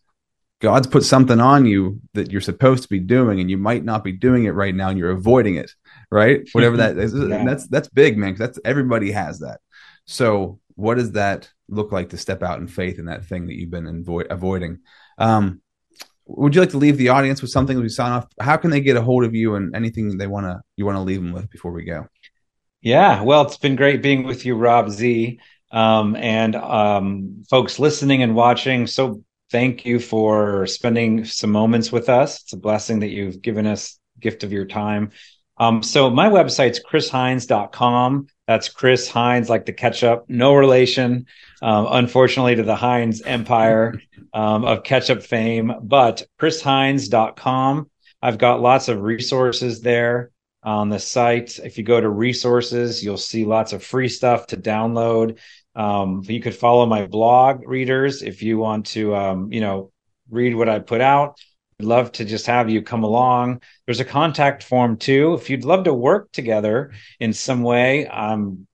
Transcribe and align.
God's 0.60 0.86
put 0.86 1.04
something 1.04 1.40
on 1.40 1.66
you 1.66 2.00
that 2.14 2.30
you're 2.30 2.40
supposed 2.40 2.84
to 2.84 2.88
be 2.88 3.00
doing 3.00 3.40
and 3.40 3.50
you 3.50 3.58
might 3.58 3.84
not 3.84 4.04
be 4.04 4.12
doing 4.12 4.44
it 4.44 4.50
right 4.50 4.74
now 4.74 4.88
and 4.88 4.98
you're 4.98 5.10
avoiding 5.10 5.56
it, 5.56 5.70
right? 6.10 6.48
Whatever 6.52 6.78
that 6.78 6.96
is. 6.96 7.12
yeah. 7.14 7.44
That's, 7.44 7.66
that's 7.68 7.88
big, 7.88 8.16
man. 8.16 8.36
That's, 8.36 8.58
everybody 8.64 9.10
has 9.12 9.40
that. 9.40 9.60
So 10.06 10.60
what 10.74 10.96
does 10.96 11.12
that 11.12 11.50
look 11.68 11.92
like 11.92 12.10
to 12.10 12.16
step 12.16 12.42
out 12.42 12.60
in 12.60 12.68
faith 12.68 12.98
in 12.98 13.06
that 13.06 13.24
thing 13.24 13.46
that 13.46 13.54
you've 13.54 13.70
been 13.70 14.04
avo- 14.04 14.30
avoiding? 14.30 14.80
Um, 15.18 15.60
would 16.26 16.54
you 16.54 16.60
like 16.60 16.70
to 16.70 16.78
leave 16.78 16.96
the 16.96 17.10
audience 17.10 17.42
with 17.42 17.50
something 17.50 17.78
we 17.78 17.88
sign 17.88 18.12
off? 18.12 18.26
How 18.40 18.56
can 18.56 18.70
they 18.70 18.80
get 18.80 18.96
a 18.96 19.02
hold 19.02 19.24
of 19.24 19.34
you 19.34 19.56
and 19.56 19.74
anything 19.76 20.16
they 20.16 20.26
want 20.26 20.46
to 20.46 20.60
you 20.76 20.86
want 20.86 20.96
to 20.96 21.02
leave 21.02 21.22
them 21.22 21.32
with 21.32 21.50
before 21.50 21.72
we 21.72 21.84
go? 21.84 22.06
Yeah, 22.80 23.22
well, 23.22 23.42
it's 23.42 23.56
been 23.56 23.76
great 23.76 24.02
being 24.02 24.24
with 24.24 24.44
you, 24.44 24.56
Rob 24.56 24.90
Z, 24.90 25.40
um, 25.70 26.16
and 26.16 26.54
um, 26.54 27.44
folks 27.48 27.78
listening 27.78 28.22
and 28.22 28.34
watching. 28.34 28.86
So 28.86 29.22
thank 29.50 29.86
you 29.86 29.98
for 29.98 30.66
spending 30.66 31.24
some 31.24 31.50
moments 31.50 31.90
with 31.90 32.08
us. 32.08 32.42
It's 32.42 32.52
a 32.52 32.58
blessing 32.58 33.00
that 33.00 33.08
you've 33.08 33.40
given 33.40 33.66
us 33.66 33.98
gift 34.20 34.44
of 34.44 34.52
your 34.52 34.66
time. 34.66 35.12
Um, 35.56 35.82
so 35.82 36.10
my 36.10 36.28
website's 36.28 36.80
chrisheinz.com. 36.84 38.26
That's 38.46 38.68
Chris 38.68 39.08
Heinz, 39.08 39.48
like 39.48 39.66
the 39.66 39.72
ketchup, 39.72 40.26
no 40.28 40.54
relation, 40.54 41.26
um, 41.62 41.86
unfortunately, 41.90 42.56
to 42.56 42.62
the 42.62 42.76
Heinz 42.76 43.22
empire 43.22 44.00
um, 44.34 44.64
of 44.64 44.82
ketchup 44.82 45.22
fame, 45.22 45.72
but 45.82 46.26
chrisheinz.com. 46.40 47.90
I've 48.20 48.38
got 48.38 48.60
lots 48.60 48.88
of 48.88 49.02
resources 49.02 49.80
there 49.80 50.30
on 50.62 50.88
the 50.88 50.98
site. 50.98 51.58
If 51.58 51.78
you 51.78 51.84
go 51.84 52.00
to 52.00 52.08
resources, 52.08 53.04
you'll 53.04 53.16
see 53.16 53.44
lots 53.44 53.72
of 53.72 53.84
free 53.84 54.08
stuff 54.08 54.48
to 54.48 54.56
download. 54.56 55.38
Um, 55.76 56.22
you 56.24 56.40
could 56.40 56.54
follow 56.54 56.86
my 56.86 57.06
blog 57.06 57.66
readers 57.66 58.22
if 58.22 58.42
you 58.42 58.58
want 58.58 58.86
to, 58.86 59.14
um, 59.14 59.52
you 59.52 59.60
know, 59.60 59.92
read 60.30 60.54
what 60.54 60.68
I 60.68 60.78
put 60.78 61.00
out. 61.00 61.38
Love 61.84 62.12
to 62.12 62.24
just 62.24 62.46
have 62.46 62.70
you 62.70 62.82
come 62.82 63.04
along. 63.04 63.60
There's 63.86 64.00
a 64.00 64.04
contact 64.04 64.62
form 64.62 64.96
too. 64.96 65.34
If 65.34 65.50
you'd 65.50 65.64
love 65.64 65.84
to 65.84 65.94
work 65.94 66.32
together 66.32 66.92
in 67.20 67.32
some 67.32 67.62
way, 67.62 68.08
I'm 68.08 68.66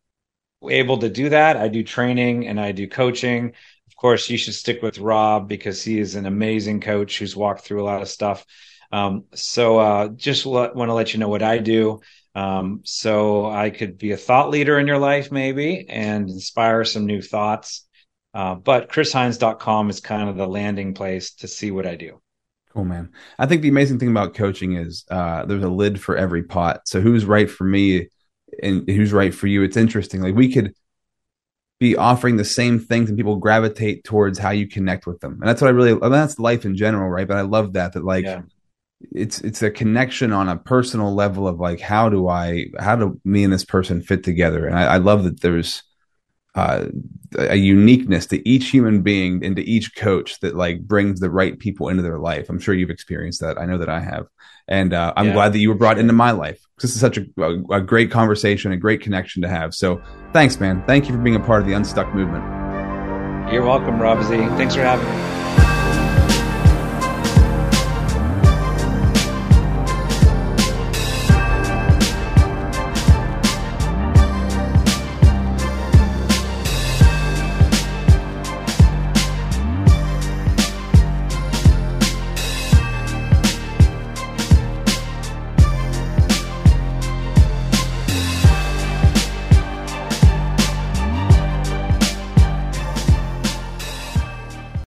able 0.69 0.99
to 0.99 1.09
do 1.09 1.29
that. 1.31 1.57
I 1.57 1.69
do 1.69 1.83
training 1.83 2.47
and 2.47 2.61
I 2.61 2.73
do 2.73 2.89
coaching. 2.89 3.53
Of 3.89 3.97
course, 3.97 4.31
you 4.31 4.39
should 4.39 4.55
stick 4.55 4.83
with 4.83 4.99
Rob 4.99 5.49
because 5.49 5.83
he 5.83 5.99
is 5.99 6.15
an 6.15 6.27
amazing 6.27 6.81
coach 6.81 7.19
who's 7.19 7.37
walked 7.37 7.63
through 7.63 7.83
a 7.83 7.85
lot 7.85 8.03
of 8.03 8.09
stuff. 8.09 8.45
Um, 8.93 9.25
so 9.35 9.79
uh, 9.79 10.09
just 10.09 10.47
want 10.47 10.75
to 10.75 10.95
let 10.95 11.13
you 11.13 11.21
know 11.21 11.29
what 11.29 11.43
I 11.43 11.59
do. 11.59 12.01
Um, 12.35 12.81
so 12.85 13.51
I 13.51 13.71
could 13.71 13.99
be 13.99 14.13
a 14.13 14.17
thought 14.17 14.51
leader 14.51 14.79
in 14.79 14.87
your 14.87 14.99
life, 14.99 15.33
maybe, 15.33 15.87
and 15.89 16.29
inspire 16.29 16.85
some 16.85 17.07
new 17.07 17.21
thoughts. 17.21 17.87
Uh, 18.33 18.55
but 18.55 18.89
chrisheinz.com 18.89 19.91
is 19.91 20.01
kind 20.01 20.29
of 20.29 20.37
the 20.37 20.47
landing 20.47 20.95
place 20.95 21.35
to 21.35 21.49
see 21.49 21.71
what 21.71 21.87
I 21.87 21.97
do. 21.97 22.21
Cool, 22.73 22.85
man. 22.85 23.11
I 23.39 23.47
think 23.47 23.63
the 23.63 23.69
amazing 23.69 23.99
thing 23.99 24.11
about 24.11 24.35
coaching 24.35 24.77
is 24.77 25.05
uh, 25.11 25.45
there's 25.45 25.65
a 25.65 25.69
lid 25.69 26.01
for 26.01 26.17
every 26.17 26.45
pot. 26.45 26.87
So 26.87 27.01
who's 27.01 27.25
right 27.25 27.51
for 27.51 27.65
me 27.65 28.09
and 28.63 28.89
who's 28.89 29.13
right 29.13 29.35
for 29.35 29.49
you? 29.49 29.63
It's 29.65 29.77
interesting. 29.77 30.21
Like 30.23 30.37
we 30.37 30.53
could 30.53 30.75
be 31.81 31.97
offering 31.97 32.37
the 32.37 32.45
same 32.45 32.79
things 32.79 33.09
and 33.09 33.19
people 33.19 33.37
gravitate 33.37 34.05
towards 34.05 34.39
how 34.39 34.51
you 34.51 34.69
connect 34.69 35.07
with 35.07 35.19
them. 35.21 35.33
And 35.41 35.49
that's 35.49 35.61
what 35.61 35.69
I 35.69 35.73
really, 35.73 35.93
I 35.93 35.95
mean, 35.95 36.13
that's 36.13 36.39
life 36.39 36.65
in 36.65 36.77
general, 36.77 37.09
right? 37.09 37.27
But 37.27 37.39
I 37.39 37.43
love 37.43 37.73
that, 37.73 37.95
that 37.95 38.05
like, 38.05 38.25
yeah. 38.25 38.43
it's, 39.11 39.41
it's 39.41 39.63
a 39.63 39.71
connection 39.71 40.33
on 40.33 40.49
a 40.49 40.59
personal 40.59 41.13
level 41.13 41.49
of 41.49 41.59
like, 41.59 41.81
how 41.81 42.09
do 42.09 42.29
I, 42.29 42.67
how 42.79 42.97
do 42.97 43.21
me 43.25 43.43
and 43.43 43.53
this 43.53 43.65
person 43.65 44.01
fit 44.01 44.23
together? 44.23 44.67
And 44.67 44.79
I, 44.79 44.85
I 44.85 44.97
love 44.99 45.25
that 45.25 45.41
there's, 45.41 45.83
uh, 46.55 46.87
a 47.39 47.57
uniqueness 47.57 48.27
to 48.27 48.49
each 48.49 48.69
human 48.69 49.03
being 49.03 49.45
and 49.45 49.57
to 49.57 49.63
each 49.63 49.95
coach 49.95 50.41
that 50.41 50.57
like 50.57 50.81
brings 50.81 51.21
the 51.21 51.31
right 51.31 51.59
people 51.59 51.89
into 51.89 52.03
their 52.03 52.19
life. 52.19 52.49
I'm 52.49 52.59
sure 52.59 52.75
you've 52.75 52.91
experienced 52.91 53.41
that. 53.41 53.59
I 53.59 53.67
know 53.67 53.79
that 53.79 53.89
I 53.89 54.01
have, 54.01 54.27
and 54.67 54.93
uh, 54.93 55.13
I'm 55.17 55.29
yeah. 55.29 55.33
glad 55.35 55.53
that 55.53 55.59
you 55.59 55.69
were 55.69 55.77
brought 55.77 55.99
into 55.99 56.13
my 56.13 56.33
life. 56.33 56.61
This 56.81 56.95
is 56.95 57.01
such 57.01 57.19
a, 57.19 57.27
a, 57.39 57.77
a 57.77 57.81
great 57.81 58.11
conversation, 58.11 58.73
a 58.73 58.77
great 58.77 59.01
connection 59.01 59.43
to 59.43 59.49
have. 59.49 59.75
So 59.75 60.03
thanks, 60.33 60.59
man. 60.59 60.83
Thank 60.87 61.09
you 61.09 61.15
for 61.15 61.21
being 61.21 61.37
a 61.37 61.41
part 61.41 61.63
of 61.63 61.69
the 61.69 61.75
Unstuck 61.75 62.13
movement. 62.15 62.45
You're 63.53 63.65
welcome, 63.65 64.01
Rob 64.01 64.23
Z. 64.25 64.37
Thanks 64.57 64.75
for 64.75 64.83
having 64.83 65.07
me. 65.07 65.40